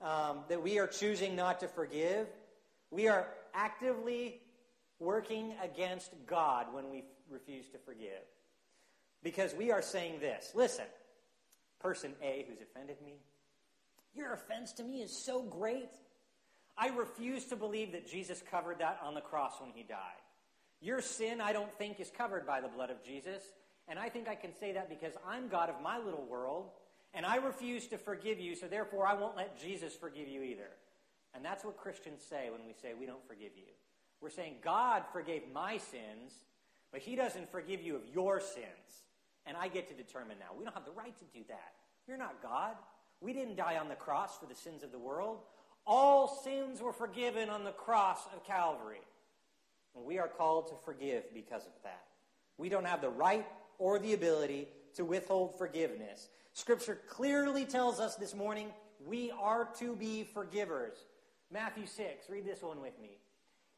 um, 0.00 0.40
that 0.48 0.62
we 0.62 0.78
are 0.78 0.86
choosing 0.86 1.36
not 1.36 1.60
to 1.60 1.68
forgive, 1.68 2.26
we 2.92 3.08
are 3.08 3.26
actively 3.54 4.40
working 5.00 5.54
against 5.62 6.12
God 6.26 6.66
when 6.72 6.90
we 6.90 7.02
refuse 7.28 7.68
to 7.70 7.78
forgive. 7.78 8.22
Because 9.22 9.54
we 9.54 9.72
are 9.72 9.82
saying 9.82 10.20
this 10.20 10.52
listen, 10.54 10.84
person 11.80 12.12
A 12.22 12.44
who's 12.48 12.60
offended 12.60 12.98
me, 13.04 13.14
your 14.14 14.34
offense 14.34 14.72
to 14.74 14.84
me 14.84 15.02
is 15.02 15.10
so 15.10 15.42
great. 15.42 15.88
I 16.76 16.88
refuse 16.88 17.46
to 17.46 17.56
believe 17.56 17.92
that 17.92 18.06
Jesus 18.06 18.42
covered 18.50 18.78
that 18.78 19.00
on 19.04 19.14
the 19.14 19.20
cross 19.20 19.60
when 19.60 19.70
he 19.74 19.82
died. 19.82 19.98
Your 20.80 21.00
sin, 21.00 21.40
I 21.40 21.52
don't 21.52 21.72
think, 21.74 21.98
is 21.98 22.10
covered 22.10 22.46
by 22.46 22.60
the 22.60 22.68
blood 22.68 22.90
of 22.90 23.02
Jesus. 23.04 23.42
And 23.88 23.98
I 23.98 24.08
think 24.08 24.28
I 24.28 24.34
can 24.34 24.54
say 24.54 24.72
that 24.72 24.88
because 24.88 25.14
I'm 25.26 25.48
God 25.48 25.68
of 25.68 25.80
my 25.82 25.98
little 25.98 26.24
world, 26.24 26.70
and 27.14 27.26
I 27.26 27.36
refuse 27.36 27.86
to 27.88 27.98
forgive 27.98 28.40
you, 28.40 28.54
so 28.54 28.66
therefore 28.66 29.06
I 29.06 29.14
won't 29.14 29.36
let 29.36 29.60
Jesus 29.60 29.94
forgive 29.94 30.28
you 30.28 30.42
either. 30.42 30.70
And 31.34 31.44
that's 31.44 31.64
what 31.64 31.76
Christians 31.76 32.22
say 32.28 32.50
when 32.50 32.66
we 32.66 32.72
say 32.72 32.92
we 32.98 33.06
don't 33.06 33.26
forgive 33.26 33.52
you. 33.56 33.72
We're 34.20 34.30
saying 34.30 34.56
God 34.62 35.02
forgave 35.12 35.42
my 35.52 35.78
sins, 35.78 36.40
but 36.92 37.00
he 37.00 37.16
doesn't 37.16 37.50
forgive 37.50 37.82
you 37.82 37.96
of 37.96 38.02
your 38.12 38.40
sins. 38.40 39.06
And 39.46 39.56
I 39.56 39.68
get 39.68 39.88
to 39.88 39.94
determine 39.94 40.38
now. 40.38 40.56
We 40.56 40.64
don't 40.64 40.74
have 40.74 40.84
the 40.84 40.92
right 40.92 41.16
to 41.18 41.24
do 41.36 41.44
that. 41.48 41.72
You're 42.06 42.18
not 42.18 42.42
God. 42.42 42.74
We 43.20 43.32
didn't 43.32 43.56
die 43.56 43.78
on 43.78 43.88
the 43.88 43.94
cross 43.94 44.38
for 44.38 44.46
the 44.46 44.54
sins 44.54 44.82
of 44.82 44.92
the 44.92 44.98
world. 44.98 45.38
All 45.86 46.28
sins 46.44 46.80
were 46.80 46.92
forgiven 46.92 47.50
on 47.50 47.64
the 47.64 47.72
cross 47.72 48.20
of 48.34 48.44
Calvary. 48.44 49.00
And 49.96 50.04
we 50.04 50.18
are 50.18 50.28
called 50.28 50.68
to 50.68 50.74
forgive 50.84 51.24
because 51.34 51.66
of 51.66 51.72
that. 51.82 52.04
We 52.58 52.68
don't 52.68 52.86
have 52.86 53.00
the 53.00 53.10
right 53.10 53.46
or 53.78 53.98
the 53.98 54.14
ability 54.14 54.68
to 54.94 55.04
withhold 55.04 55.58
forgiveness. 55.58 56.28
Scripture 56.52 57.00
clearly 57.08 57.64
tells 57.64 57.98
us 57.98 58.14
this 58.16 58.34
morning 58.34 58.68
we 59.04 59.32
are 59.40 59.68
to 59.78 59.96
be 59.96 60.22
forgivers. 60.22 60.94
Matthew 61.52 61.86
6, 61.86 62.30
read 62.30 62.46
this 62.46 62.62
one 62.62 62.80
with 62.80 62.98
me. 63.00 63.18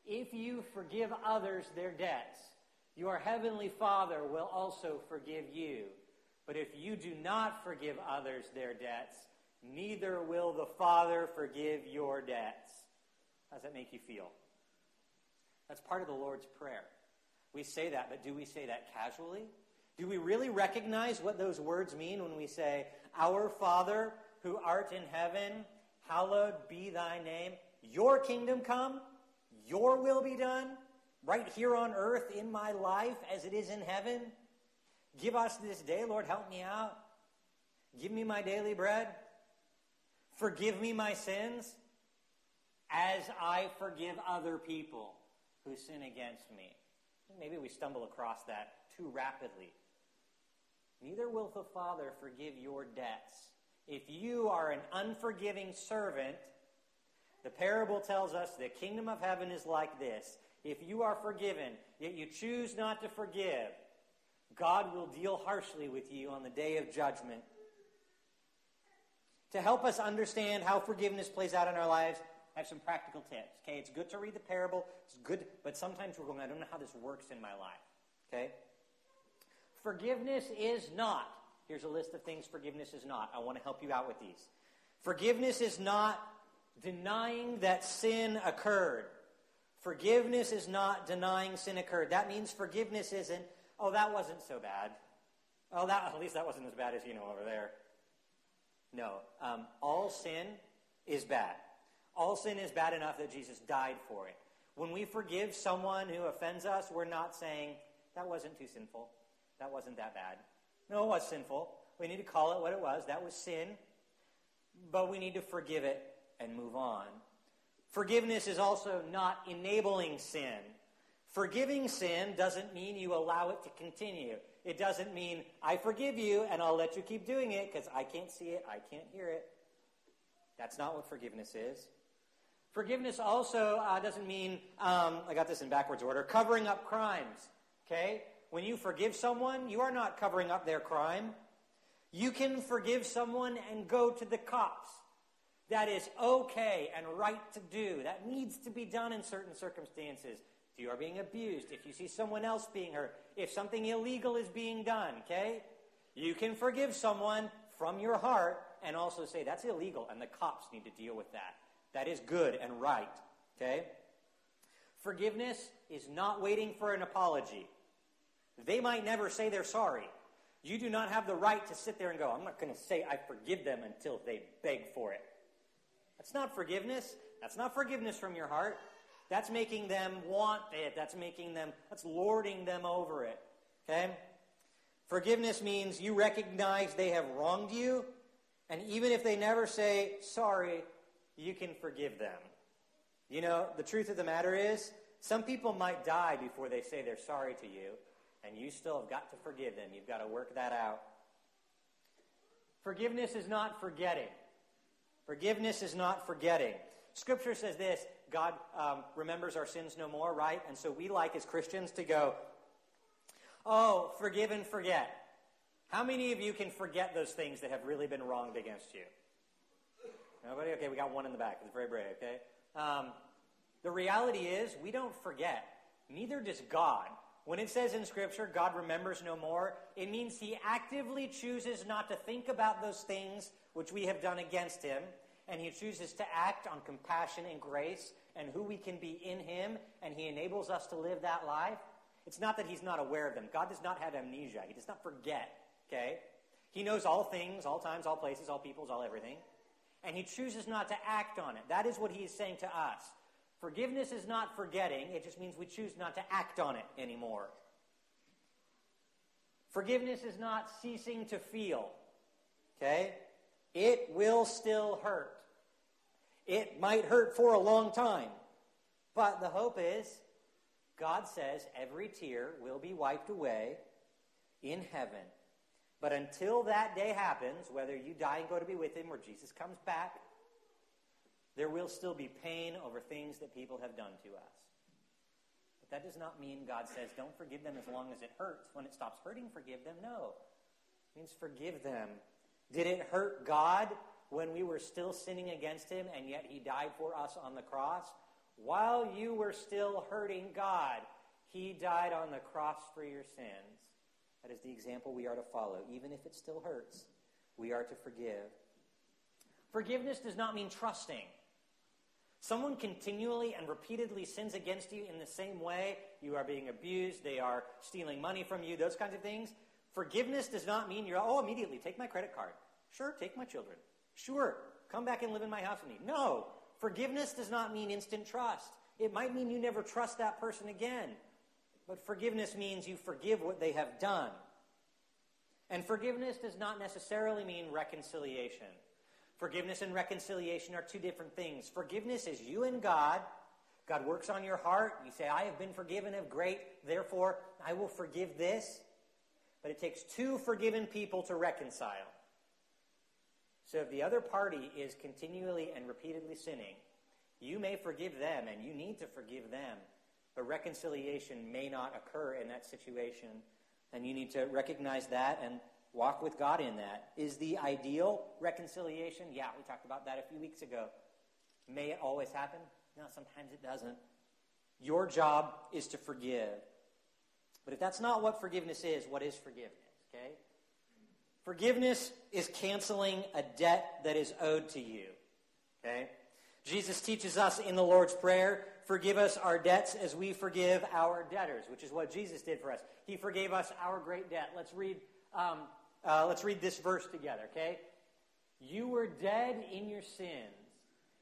If 0.06 0.32
you 0.32 0.62
forgive 0.74 1.12
others 1.26 1.64
their 1.74 1.90
debts, 1.90 2.38
your 2.96 3.18
heavenly 3.18 3.72
Father 3.78 4.22
will 4.22 4.48
also 4.52 5.00
forgive 5.08 5.44
you. 5.52 5.84
But 6.46 6.56
if 6.56 6.68
you 6.76 6.94
do 6.94 7.14
not 7.22 7.64
forgive 7.64 7.96
others 8.08 8.44
their 8.54 8.74
debts, 8.74 9.16
neither 9.74 10.22
will 10.22 10.52
the 10.52 10.66
Father 10.78 11.28
forgive 11.34 11.80
your 11.86 12.20
debts. 12.20 12.70
How 13.50 13.56
does 13.56 13.64
that 13.64 13.74
make 13.74 13.92
you 13.92 13.98
feel? 13.98 14.30
That's 15.68 15.80
part 15.80 16.02
of 16.02 16.08
the 16.08 16.14
Lord's 16.14 16.46
Prayer. 16.58 16.84
We 17.54 17.62
say 17.62 17.90
that, 17.90 18.08
but 18.10 18.22
do 18.22 18.34
we 18.34 18.44
say 18.44 18.66
that 18.66 18.92
casually? 18.94 19.46
Do 19.98 20.06
we 20.06 20.18
really 20.18 20.50
recognize 20.50 21.20
what 21.20 21.38
those 21.38 21.60
words 21.60 21.96
mean 21.96 22.22
when 22.22 22.36
we 22.36 22.46
say, 22.46 22.86
Our 23.18 23.48
Father 23.48 24.12
who 24.42 24.58
art 24.64 24.92
in 24.92 25.02
heaven, 25.10 25.64
hallowed 26.08 26.54
be 26.68 26.90
thy 26.90 27.20
name, 27.24 27.52
your 27.92 28.18
kingdom 28.18 28.60
come, 28.60 29.00
your 29.66 30.02
will 30.02 30.22
be 30.22 30.36
done? 30.36 30.76
right 31.26 31.48
here 31.54 31.74
on 31.74 31.92
earth 31.96 32.30
in 32.36 32.50
my 32.50 32.72
life 32.72 33.16
as 33.34 33.44
it 33.44 33.52
is 33.52 33.70
in 33.70 33.80
heaven. 33.80 34.20
Give 35.20 35.36
us 35.36 35.56
this 35.58 35.80
day, 35.80 36.04
Lord, 36.04 36.26
help 36.26 36.50
me 36.50 36.62
out. 36.62 36.98
Give 38.00 38.12
me 38.12 38.24
my 38.24 38.42
daily 38.42 38.74
bread. 38.74 39.08
Forgive 40.36 40.80
me 40.80 40.92
my 40.92 41.14
sins 41.14 41.74
as 42.90 43.22
I 43.40 43.68
forgive 43.78 44.16
other 44.28 44.58
people 44.58 45.14
who 45.64 45.76
sin 45.76 46.02
against 46.02 46.50
me. 46.56 46.76
Maybe 47.38 47.56
we 47.58 47.68
stumble 47.68 48.04
across 48.04 48.44
that 48.44 48.74
too 48.96 49.10
rapidly. 49.12 49.72
Neither 51.02 51.28
will 51.28 51.50
the 51.54 51.64
Father 51.72 52.12
forgive 52.20 52.54
your 52.60 52.84
debts. 52.84 53.52
If 53.86 54.02
you 54.08 54.48
are 54.48 54.70
an 54.70 54.80
unforgiving 54.92 55.72
servant, 55.72 56.36
the 57.44 57.50
parable 57.50 58.00
tells 58.00 58.34
us 58.34 58.50
the 58.58 58.68
kingdom 58.68 59.08
of 59.08 59.20
heaven 59.20 59.50
is 59.50 59.66
like 59.66 59.98
this 60.00 60.38
if 60.64 60.78
you 60.82 61.02
are 61.02 61.16
forgiven, 61.22 61.72
yet 62.00 62.14
you 62.14 62.26
choose 62.26 62.76
not 62.76 63.02
to 63.02 63.08
forgive, 63.08 63.68
God 64.56 64.94
will 64.94 65.06
deal 65.06 65.40
harshly 65.44 65.88
with 65.88 66.10
you 66.10 66.30
on 66.30 66.42
the 66.42 66.50
day 66.50 66.78
of 66.78 66.92
judgment. 66.92 67.42
To 69.52 69.60
help 69.60 69.84
us 69.84 69.98
understand 70.00 70.64
how 70.64 70.80
forgiveness 70.80 71.28
plays 71.28 71.54
out 71.54 71.68
in 71.68 71.74
our 71.74 71.86
lives, 71.86 72.18
I 72.56 72.60
have 72.60 72.66
some 72.66 72.80
practical 72.80 73.20
tips. 73.20 73.52
Okay, 73.62 73.78
it's 73.78 73.90
good 73.90 74.08
to 74.10 74.18
read 74.18 74.34
the 74.34 74.40
parable. 74.40 74.86
It's 75.06 75.18
good, 75.22 75.44
but 75.62 75.76
sometimes 75.76 76.18
we're 76.18 76.26
going, 76.26 76.40
I 76.40 76.46
don't 76.46 76.58
know 76.58 76.66
how 76.70 76.78
this 76.78 76.94
works 77.00 77.26
in 77.30 77.40
my 77.40 77.52
life. 77.52 77.82
Okay? 78.32 78.50
forgiveness 79.84 80.46
is 80.58 80.88
not. 80.96 81.28
Here's 81.68 81.84
a 81.84 81.88
list 81.88 82.14
of 82.14 82.22
things 82.22 82.46
forgiveness 82.46 82.92
is 82.94 83.04
not. 83.04 83.30
I 83.34 83.38
want 83.38 83.56
to 83.58 83.62
help 83.62 83.82
you 83.82 83.92
out 83.92 84.08
with 84.08 84.18
these. 84.18 84.48
Forgiveness 85.02 85.60
is 85.60 85.78
not 85.78 86.18
denying 86.82 87.58
that 87.60 87.84
sin 87.84 88.40
occurred. 88.44 89.06
Forgiveness 89.80 90.52
is 90.52 90.66
not 90.66 91.06
denying 91.06 91.56
sin 91.56 91.78
occurred. 91.78 92.10
That 92.10 92.28
means 92.28 92.50
forgiveness 92.50 93.12
isn't, 93.12 93.42
oh, 93.78 93.90
that 93.90 94.12
wasn't 94.12 94.40
so 94.46 94.58
bad. 94.58 94.92
Oh, 95.72 95.86
that, 95.86 96.10
at 96.14 96.20
least 96.20 96.34
that 96.34 96.46
wasn't 96.46 96.66
as 96.66 96.74
bad 96.74 96.94
as 96.94 97.06
you 97.06 97.14
know 97.14 97.24
over 97.30 97.44
there. 97.44 97.70
No. 98.94 99.16
Um, 99.42 99.66
all 99.82 100.08
sin 100.08 100.46
is 101.06 101.24
bad. 101.24 101.56
All 102.16 102.36
sin 102.36 102.58
is 102.58 102.70
bad 102.70 102.94
enough 102.94 103.18
that 103.18 103.32
Jesus 103.32 103.58
died 103.58 103.96
for 104.08 104.28
it. 104.28 104.36
When 104.76 104.92
we 104.92 105.04
forgive 105.04 105.54
someone 105.54 106.08
who 106.08 106.22
offends 106.22 106.64
us, 106.64 106.90
we're 106.92 107.04
not 107.04 107.34
saying, 107.34 107.70
that 108.14 108.26
wasn't 108.26 108.58
too 108.58 108.66
sinful. 108.72 109.08
That 109.58 109.70
wasn't 109.70 109.96
that 109.96 110.14
bad. 110.14 110.38
No, 110.90 111.04
it 111.04 111.08
was 111.08 111.28
sinful. 111.28 111.70
We 111.98 112.08
need 112.08 112.16
to 112.16 112.22
call 112.22 112.56
it 112.56 112.60
what 112.60 112.72
it 112.72 112.80
was. 112.80 113.04
That 113.06 113.22
was 113.22 113.34
sin. 113.34 113.68
But 114.90 115.10
we 115.10 115.18
need 115.18 115.34
to 115.34 115.40
forgive 115.40 115.84
it 115.84 116.13
and 116.44 116.54
move 116.54 116.76
on. 116.76 117.06
Forgiveness 117.90 118.46
is 118.46 118.58
also 118.58 119.02
not 119.10 119.38
enabling 119.48 120.18
sin. 120.18 120.60
Forgiving 121.30 121.88
sin 121.88 122.34
doesn't 122.36 122.74
mean 122.74 122.96
you 122.96 123.14
allow 123.14 123.50
it 123.50 123.62
to 123.64 123.70
continue. 123.76 124.36
It 124.64 124.78
doesn't 124.78 125.12
mean, 125.12 125.44
I 125.62 125.76
forgive 125.76 126.16
you 126.18 126.46
and 126.50 126.62
I'll 126.62 126.76
let 126.76 126.96
you 126.96 127.02
keep 127.02 127.26
doing 127.26 127.52
it 127.52 127.72
because 127.72 127.88
I 127.94 128.04
can't 128.04 128.30
see 128.30 128.50
it, 128.50 128.64
I 128.68 128.78
can't 128.90 129.06
hear 129.12 129.28
it. 129.28 129.46
That's 130.58 130.78
not 130.78 130.94
what 130.94 131.08
forgiveness 131.08 131.54
is. 131.54 131.88
Forgiveness 132.72 133.20
also 133.20 133.80
uh, 133.84 134.00
doesn't 134.00 134.26
mean, 134.26 134.58
um, 134.80 135.18
I 135.28 135.34
got 135.34 135.48
this 135.48 135.62
in 135.62 135.68
backwards 135.68 136.02
order, 136.02 136.22
covering 136.22 136.66
up 136.66 136.84
crimes. 136.84 137.48
Okay? 137.86 138.22
When 138.50 138.64
you 138.64 138.76
forgive 138.76 139.14
someone, 139.14 139.68
you 139.68 139.80
are 139.80 139.90
not 139.90 140.18
covering 140.18 140.50
up 140.50 140.64
their 140.66 140.80
crime. 140.80 141.30
You 142.10 142.30
can 142.30 142.60
forgive 142.60 143.06
someone 143.06 143.58
and 143.70 143.86
go 143.86 144.10
to 144.10 144.24
the 144.24 144.38
cops. 144.38 144.90
That 145.70 145.88
is 145.88 146.08
okay 146.22 146.90
and 146.96 147.06
right 147.16 147.40
to 147.54 147.60
do. 147.70 148.02
That 148.02 148.26
needs 148.26 148.58
to 148.58 148.70
be 148.70 148.84
done 148.84 149.12
in 149.12 149.22
certain 149.22 149.54
circumstances. 149.54 150.40
If 150.76 150.82
you 150.82 150.90
are 150.90 150.96
being 150.96 151.20
abused, 151.20 151.66
if 151.70 151.86
you 151.86 151.92
see 151.92 152.08
someone 152.08 152.44
else 152.44 152.66
being 152.72 152.92
hurt, 152.92 153.14
if 153.36 153.50
something 153.50 153.86
illegal 153.86 154.36
is 154.36 154.48
being 154.48 154.82
done, 154.82 155.14
okay? 155.24 155.62
You 156.14 156.34
can 156.34 156.54
forgive 156.54 156.94
someone 156.94 157.50
from 157.78 157.98
your 157.98 158.18
heart 158.18 158.60
and 158.82 158.96
also 158.96 159.24
say, 159.24 159.42
that's 159.44 159.64
illegal, 159.64 160.08
and 160.10 160.20
the 160.20 160.26
cops 160.26 160.66
need 160.72 160.84
to 160.84 160.90
deal 160.90 161.16
with 161.16 161.30
that. 161.32 161.54
That 161.94 162.08
is 162.08 162.20
good 162.20 162.58
and 162.60 162.80
right, 162.80 163.08
okay? 163.56 163.84
Forgiveness 165.02 165.68
is 165.88 166.08
not 166.08 166.42
waiting 166.42 166.74
for 166.78 166.92
an 166.92 167.02
apology. 167.02 167.68
They 168.66 168.80
might 168.80 169.04
never 169.04 169.30
say 169.30 169.48
they're 169.48 169.64
sorry. 169.64 170.08
You 170.62 170.78
do 170.78 170.90
not 170.90 171.10
have 171.10 171.26
the 171.26 171.34
right 171.34 171.66
to 171.66 171.74
sit 171.74 171.98
there 171.98 172.10
and 172.10 172.18
go, 172.18 172.30
I'm 172.30 172.44
not 172.44 172.58
going 172.60 172.72
to 172.72 172.78
say 172.78 173.04
I 173.08 173.16
forgive 173.16 173.64
them 173.64 173.80
until 173.84 174.20
they 174.24 174.42
beg 174.62 174.94
for 174.94 175.12
it. 175.12 175.20
That's 176.24 176.32
not 176.32 176.54
forgiveness. 176.54 177.16
That's 177.42 177.58
not 177.58 177.74
forgiveness 177.74 178.16
from 178.16 178.34
your 178.34 178.46
heart. 178.46 178.78
That's 179.28 179.50
making 179.50 179.88
them 179.88 180.12
want 180.26 180.62
it. 180.72 180.94
That's 180.96 181.14
making 181.14 181.52
them, 181.52 181.68
that's 181.90 182.02
lording 182.02 182.64
them 182.64 182.86
over 182.86 183.26
it. 183.26 183.38
Okay? 183.86 184.10
Forgiveness 185.06 185.60
means 185.60 186.00
you 186.00 186.14
recognize 186.14 186.94
they 186.94 187.10
have 187.10 187.26
wronged 187.36 187.72
you, 187.72 188.06
and 188.70 188.80
even 188.88 189.12
if 189.12 189.22
they 189.22 189.36
never 189.36 189.66
say 189.66 190.12
sorry, 190.22 190.82
you 191.36 191.52
can 191.52 191.74
forgive 191.78 192.18
them. 192.18 192.40
You 193.28 193.42
know, 193.42 193.66
the 193.76 193.82
truth 193.82 194.08
of 194.08 194.16
the 194.16 194.24
matter 194.24 194.54
is, 194.54 194.92
some 195.20 195.42
people 195.42 195.74
might 195.74 196.06
die 196.06 196.38
before 196.40 196.70
they 196.70 196.80
say 196.80 197.02
they're 197.02 197.18
sorry 197.18 197.52
to 197.60 197.66
you, 197.66 197.90
and 198.44 198.56
you 198.56 198.70
still 198.70 198.98
have 198.98 199.10
got 199.10 199.30
to 199.30 199.36
forgive 199.44 199.76
them. 199.76 199.90
You've 199.94 200.08
got 200.08 200.22
to 200.22 200.26
work 200.26 200.54
that 200.54 200.72
out. 200.72 201.02
Forgiveness 202.82 203.34
is 203.34 203.46
not 203.46 203.78
forgetting. 203.78 204.28
Forgiveness 205.26 205.82
is 205.82 205.94
not 205.94 206.26
forgetting. 206.26 206.74
Scripture 207.14 207.54
says 207.54 207.76
this 207.76 208.04
God 208.30 208.54
um, 208.78 209.04
remembers 209.16 209.56
our 209.56 209.66
sins 209.66 209.96
no 209.98 210.08
more, 210.08 210.34
right? 210.34 210.60
And 210.68 210.76
so 210.76 210.90
we 210.90 211.08
like 211.08 211.36
as 211.36 211.44
Christians 211.44 211.90
to 211.92 212.04
go, 212.04 212.34
oh, 213.64 214.12
forgive 214.18 214.50
and 214.50 214.66
forget. 214.66 215.10
How 215.88 216.02
many 216.02 216.32
of 216.32 216.40
you 216.40 216.52
can 216.52 216.70
forget 216.70 217.14
those 217.14 217.30
things 217.30 217.60
that 217.60 217.70
have 217.70 217.84
really 217.84 218.06
been 218.06 218.22
wronged 218.22 218.56
against 218.56 218.94
you? 218.94 219.02
Nobody? 220.46 220.72
Okay, 220.72 220.88
we 220.88 220.96
got 220.96 221.12
one 221.12 221.24
in 221.24 221.32
the 221.32 221.38
back. 221.38 221.60
It's 221.64 221.72
very 221.72 221.86
brave, 221.86 222.06
okay? 222.16 222.38
Um, 222.76 223.12
the 223.82 223.90
reality 223.90 224.40
is, 224.40 224.76
we 224.82 224.90
don't 224.90 225.14
forget. 225.22 225.64
Neither 226.10 226.40
does 226.40 226.60
God. 226.68 227.06
When 227.44 227.58
it 227.58 227.70
says 227.70 227.94
in 227.94 228.04
Scripture, 228.04 228.50
God 228.52 228.74
remembers 228.74 229.22
no 229.24 229.36
more, 229.36 229.74
it 229.96 230.10
means 230.10 230.38
He 230.38 230.58
actively 230.66 231.28
chooses 231.28 231.86
not 231.86 232.08
to 232.08 232.16
think 232.16 232.48
about 232.48 232.82
those 232.82 233.02
things 233.02 233.50
which 233.74 233.92
we 233.92 234.06
have 234.06 234.22
done 234.22 234.38
against 234.38 234.82
Him, 234.82 235.02
and 235.48 235.60
He 235.60 235.70
chooses 235.70 236.12
to 236.14 236.24
act 236.34 236.66
on 236.66 236.80
compassion 236.86 237.44
and 237.50 237.60
grace 237.60 238.12
and 238.34 238.48
who 238.52 238.62
we 238.62 238.76
can 238.76 238.96
be 238.96 239.20
in 239.24 239.38
Him, 239.38 239.78
and 240.02 240.14
He 240.16 240.26
enables 240.26 240.70
us 240.70 240.86
to 240.88 240.96
live 240.96 241.22
that 241.22 241.46
life. 241.46 241.78
It's 242.26 242.40
not 242.40 242.56
that 242.56 242.66
He's 242.66 242.82
not 242.82 242.98
aware 242.98 243.28
of 243.28 243.34
them. 243.34 243.44
God 243.52 243.68
does 243.68 243.82
not 243.84 244.00
have 244.00 244.14
amnesia, 244.14 244.62
He 244.66 244.74
does 244.74 244.88
not 244.88 245.02
forget, 245.02 245.58
okay? 245.88 246.18
He 246.70 246.82
knows 246.82 247.04
all 247.04 247.24
things, 247.24 247.66
all 247.66 247.78
times, 247.78 248.06
all 248.06 248.16
places, 248.16 248.48
all 248.48 248.58
peoples, 248.58 248.88
all 248.90 249.02
everything 249.02 249.36
and 250.04 250.16
he 250.16 250.22
chooses 250.22 250.68
not 250.68 250.88
to 250.88 250.94
act 251.06 251.38
on 251.38 251.56
it. 251.56 251.62
That 251.68 251.86
is 251.86 251.96
what 251.96 252.12
he 252.12 252.24
is 252.24 252.30
saying 252.30 252.58
to 252.60 252.66
us. 252.66 253.00
Forgiveness 253.60 254.12
is 254.12 254.28
not 254.28 254.54
forgetting, 254.54 255.06
it 255.12 255.24
just 255.24 255.40
means 255.40 255.56
we 255.58 255.64
choose 255.64 255.92
not 255.98 256.14
to 256.16 256.22
act 256.30 256.60
on 256.60 256.76
it 256.76 256.84
anymore. 256.98 257.48
Forgiveness 259.70 260.22
is 260.22 260.38
not 260.38 260.70
ceasing 260.82 261.24
to 261.26 261.38
feel. 261.38 261.88
Okay? 262.76 263.14
It 263.74 264.08
will 264.10 264.44
still 264.44 265.00
hurt. 265.02 265.32
It 266.46 266.80
might 266.80 267.04
hurt 267.04 267.36
for 267.36 267.54
a 267.54 267.58
long 267.58 267.92
time. 267.92 268.28
But 269.14 269.40
the 269.40 269.48
hope 269.48 269.78
is, 269.80 270.20
God 270.98 271.26
says 271.26 271.66
every 271.80 272.08
tear 272.08 272.50
will 272.62 272.78
be 272.78 272.94
wiped 272.94 273.30
away 273.30 273.76
in 274.62 274.84
heaven. 274.92 275.26
But 276.00 276.12
until 276.12 276.62
that 276.64 276.94
day 276.94 277.14
happens, 277.16 277.68
whether 277.72 277.96
you 277.96 278.14
die 278.14 278.38
and 278.38 278.48
go 278.48 278.58
to 278.58 278.64
be 278.64 278.74
with 278.74 278.96
him 278.96 279.06
or 279.10 279.18
Jesus 279.18 279.52
comes 279.52 279.78
back, 279.86 280.20
there 281.56 281.68
will 281.68 281.88
still 281.88 282.14
be 282.14 282.28
pain 282.42 282.74
over 282.84 283.00
things 283.00 283.38
that 283.38 283.54
people 283.54 283.78
have 283.80 283.96
done 283.96 284.10
to 284.22 284.28
us. 284.30 284.54
But 285.80 285.90
that 285.90 286.04
does 286.04 286.18
not 286.18 286.40
mean 286.40 286.66
God 286.66 286.88
says, 286.88 287.10
don't 287.16 287.36
forgive 287.36 287.62
them 287.62 287.74
as 287.78 287.92
long 287.92 288.12
as 288.12 288.22
it 288.22 288.30
hurts. 288.38 288.70
When 288.74 288.84
it 288.84 288.92
stops 288.92 289.20
hurting, 289.24 289.48
forgive 289.52 289.84
them. 289.84 289.94
No. 290.02 290.34
It 291.14 291.18
means 291.18 291.30
forgive 291.38 291.82
them. 291.82 292.08
Did 292.72 292.86
it 292.86 293.08
hurt 293.10 293.46
God 293.46 293.88
when 294.30 294.52
we 294.52 294.62
were 294.62 294.78
still 294.78 295.12
sinning 295.12 295.50
against 295.50 295.88
him 295.88 296.06
and 296.16 296.28
yet 296.28 296.46
he 296.48 296.58
died 296.58 296.90
for 296.98 297.14
us 297.14 297.36
on 297.42 297.54
the 297.54 297.62
cross? 297.62 298.06
While 298.56 299.08
you 299.16 299.34
were 299.34 299.52
still 299.52 300.04
hurting 300.10 300.46
God, 300.54 301.00
he 301.52 301.72
died 301.72 302.12
on 302.12 302.30
the 302.30 302.38
cross 302.38 302.78
for 302.94 303.04
your 303.04 303.22
sins. 303.22 303.80
That 304.42 304.52
is 304.52 304.60
the 304.60 304.70
example 304.70 305.14
we 305.14 305.26
are 305.26 305.34
to 305.34 305.42
follow. 305.52 305.78
Even 305.90 306.12
if 306.12 306.26
it 306.26 306.34
still 306.34 306.60
hurts, 306.64 307.04
we 307.56 307.72
are 307.72 307.84
to 307.84 307.94
forgive. 307.94 308.50
Forgiveness 309.72 310.18
does 310.18 310.36
not 310.36 310.54
mean 310.54 310.68
trusting. 310.68 311.24
Someone 312.40 312.76
continually 312.76 313.54
and 313.54 313.66
repeatedly 313.68 314.26
sins 314.26 314.52
against 314.52 314.92
you 314.92 315.04
in 315.10 315.18
the 315.18 315.26
same 315.26 315.60
way. 315.60 315.96
You 316.20 316.36
are 316.36 316.44
being 316.44 316.68
abused, 316.68 317.24
they 317.24 317.38
are 317.38 317.64
stealing 317.80 318.20
money 318.20 318.42
from 318.42 318.62
you, 318.62 318.76
those 318.76 318.96
kinds 318.96 319.14
of 319.14 319.20
things. 319.20 319.54
Forgiveness 319.94 320.48
does 320.48 320.66
not 320.66 320.88
mean 320.88 321.06
you're, 321.06 321.20
oh, 321.20 321.40
immediately, 321.40 321.78
take 321.78 321.98
my 321.98 322.06
credit 322.06 322.34
card. 322.34 322.50
Sure, 322.90 323.14
take 323.20 323.36
my 323.36 323.44
children. 323.44 323.76
Sure, 324.14 324.56
come 324.90 325.04
back 325.04 325.22
and 325.22 325.32
live 325.32 325.42
in 325.42 325.50
my 325.50 325.60
house 325.60 325.78
with 325.80 325.90
me. 325.90 325.98
No, 326.04 326.46
forgiveness 326.80 327.32
does 327.32 327.50
not 327.50 327.72
mean 327.72 327.90
instant 327.90 328.26
trust. 328.26 328.72
It 328.98 329.12
might 329.12 329.34
mean 329.34 329.50
you 329.50 329.58
never 329.58 329.82
trust 329.82 330.18
that 330.18 330.40
person 330.40 330.68
again. 330.68 331.10
But 331.86 332.04
forgiveness 332.06 332.56
means 332.56 332.88
you 332.88 332.96
forgive 332.96 333.42
what 333.42 333.60
they 333.60 333.72
have 333.72 333.98
done. 334.00 334.30
And 335.70 335.84
forgiveness 335.84 336.38
does 336.38 336.58
not 336.58 336.78
necessarily 336.78 337.44
mean 337.44 337.66
reconciliation. 337.70 338.66
Forgiveness 339.36 339.82
and 339.82 339.92
reconciliation 339.92 340.74
are 340.74 340.82
two 340.82 340.98
different 340.98 341.34
things. 341.34 341.68
Forgiveness 341.68 342.26
is 342.26 342.40
you 342.40 342.64
and 342.64 342.80
God. 342.80 343.20
God 343.86 344.06
works 344.06 344.30
on 344.30 344.44
your 344.44 344.56
heart. 344.56 344.94
You 345.04 345.10
say, 345.10 345.28
I 345.28 345.42
have 345.42 345.58
been 345.58 345.72
forgiven 345.72 346.14
of 346.14 346.30
great, 346.30 346.60
therefore 346.86 347.38
I 347.66 347.72
will 347.72 347.88
forgive 347.88 348.38
this. 348.38 348.80
But 349.64 349.70
it 349.70 349.80
takes 349.80 350.02
two 350.02 350.36
forgiven 350.36 350.84
people 350.84 351.22
to 351.22 351.36
reconcile. 351.36 352.12
So 353.64 353.78
if 353.78 353.90
the 353.90 354.02
other 354.02 354.20
party 354.20 354.70
is 354.76 354.94
continually 355.00 355.70
and 355.74 355.88
repeatedly 355.88 356.34
sinning, 356.34 356.74
you 357.40 357.58
may 357.58 357.76
forgive 357.76 358.18
them 358.18 358.44
and 358.46 358.62
you 358.62 358.74
need 358.74 358.98
to 358.98 359.06
forgive 359.06 359.50
them. 359.50 359.78
But 360.36 360.46
reconciliation 360.46 361.50
may 361.50 361.70
not 361.70 361.94
occur 361.96 362.34
in 362.34 362.48
that 362.48 362.66
situation. 362.66 363.30
And 363.94 364.06
you 364.06 364.12
need 364.12 364.30
to 364.32 364.44
recognize 364.52 365.06
that 365.06 365.40
and 365.42 365.60
walk 365.94 366.20
with 366.20 366.38
God 366.38 366.60
in 366.60 366.76
that. 366.76 367.12
Is 367.16 367.38
the 367.38 367.56
ideal 367.56 368.26
reconciliation? 368.40 369.28
Yeah, 369.32 369.46
we 369.56 369.64
talked 369.64 369.86
about 369.86 370.04
that 370.04 370.18
a 370.18 370.28
few 370.28 370.38
weeks 370.38 370.60
ago. 370.60 370.88
May 371.74 371.92
it 371.92 371.98
always 372.02 372.28
happen? 372.30 372.60
No, 372.98 373.04
sometimes 373.14 373.52
it 373.52 373.62
doesn't. 373.62 373.96
Your 374.78 375.06
job 375.06 375.54
is 375.72 375.86
to 375.88 375.96
forgive. 375.96 376.50
But 377.64 377.74
if 377.74 377.80
that's 377.80 378.00
not 378.00 378.22
what 378.22 378.40
forgiveness 378.40 378.84
is, 378.84 379.04
what 379.08 379.22
is 379.22 379.34
forgiveness? 379.34 379.72
Okay? 380.14 380.32
Forgiveness 381.44 382.12
is 382.32 382.50
canceling 382.54 383.22
a 383.34 383.42
debt 383.58 384.00
that 384.04 384.16
is 384.16 384.32
owed 384.40 384.68
to 384.70 384.80
you. 384.80 385.06
Okay? 385.84 386.08
Jesus 386.64 387.00
teaches 387.00 387.36
us 387.36 387.58
in 387.58 387.76
the 387.76 387.82
Lord's 387.82 388.14
Prayer, 388.14 388.64
forgive 388.86 389.18
us 389.18 389.36
our 389.36 389.58
debts 389.58 389.94
as 389.94 390.14
we 390.16 390.32
forgive 390.32 390.84
our 390.92 391.26
debtors, 391.30 391.64
which 391.70 391.82
is 391.82 391.92
what 391.92 392.10
Jesus 392.10 392.40
did 392.40 392.60
for 392.60 392.72
us. 392.72 392.80
He 393.06 393.16
forgave 393.16 393.52
us 393.52 393.70
our 393.82 393.98
great 393.98 394.30
debt. 394.30 394.50
Let's 394.56 394.72
read, 394.72 394.96
um, 395.34 395.58
uh, 396.06 396.26
let's 396.26 396.42
read 396.42 396.62
this 396.62 396.78
verse 396.78 397.06
together, 397.10 397.42
okay? 397.52 397.78
You 398.60 398.88
were 398.88 399.06
dead 399.06 399.62
in 399.70 399.88
your 399.88 400.00
sins 400.00 400.54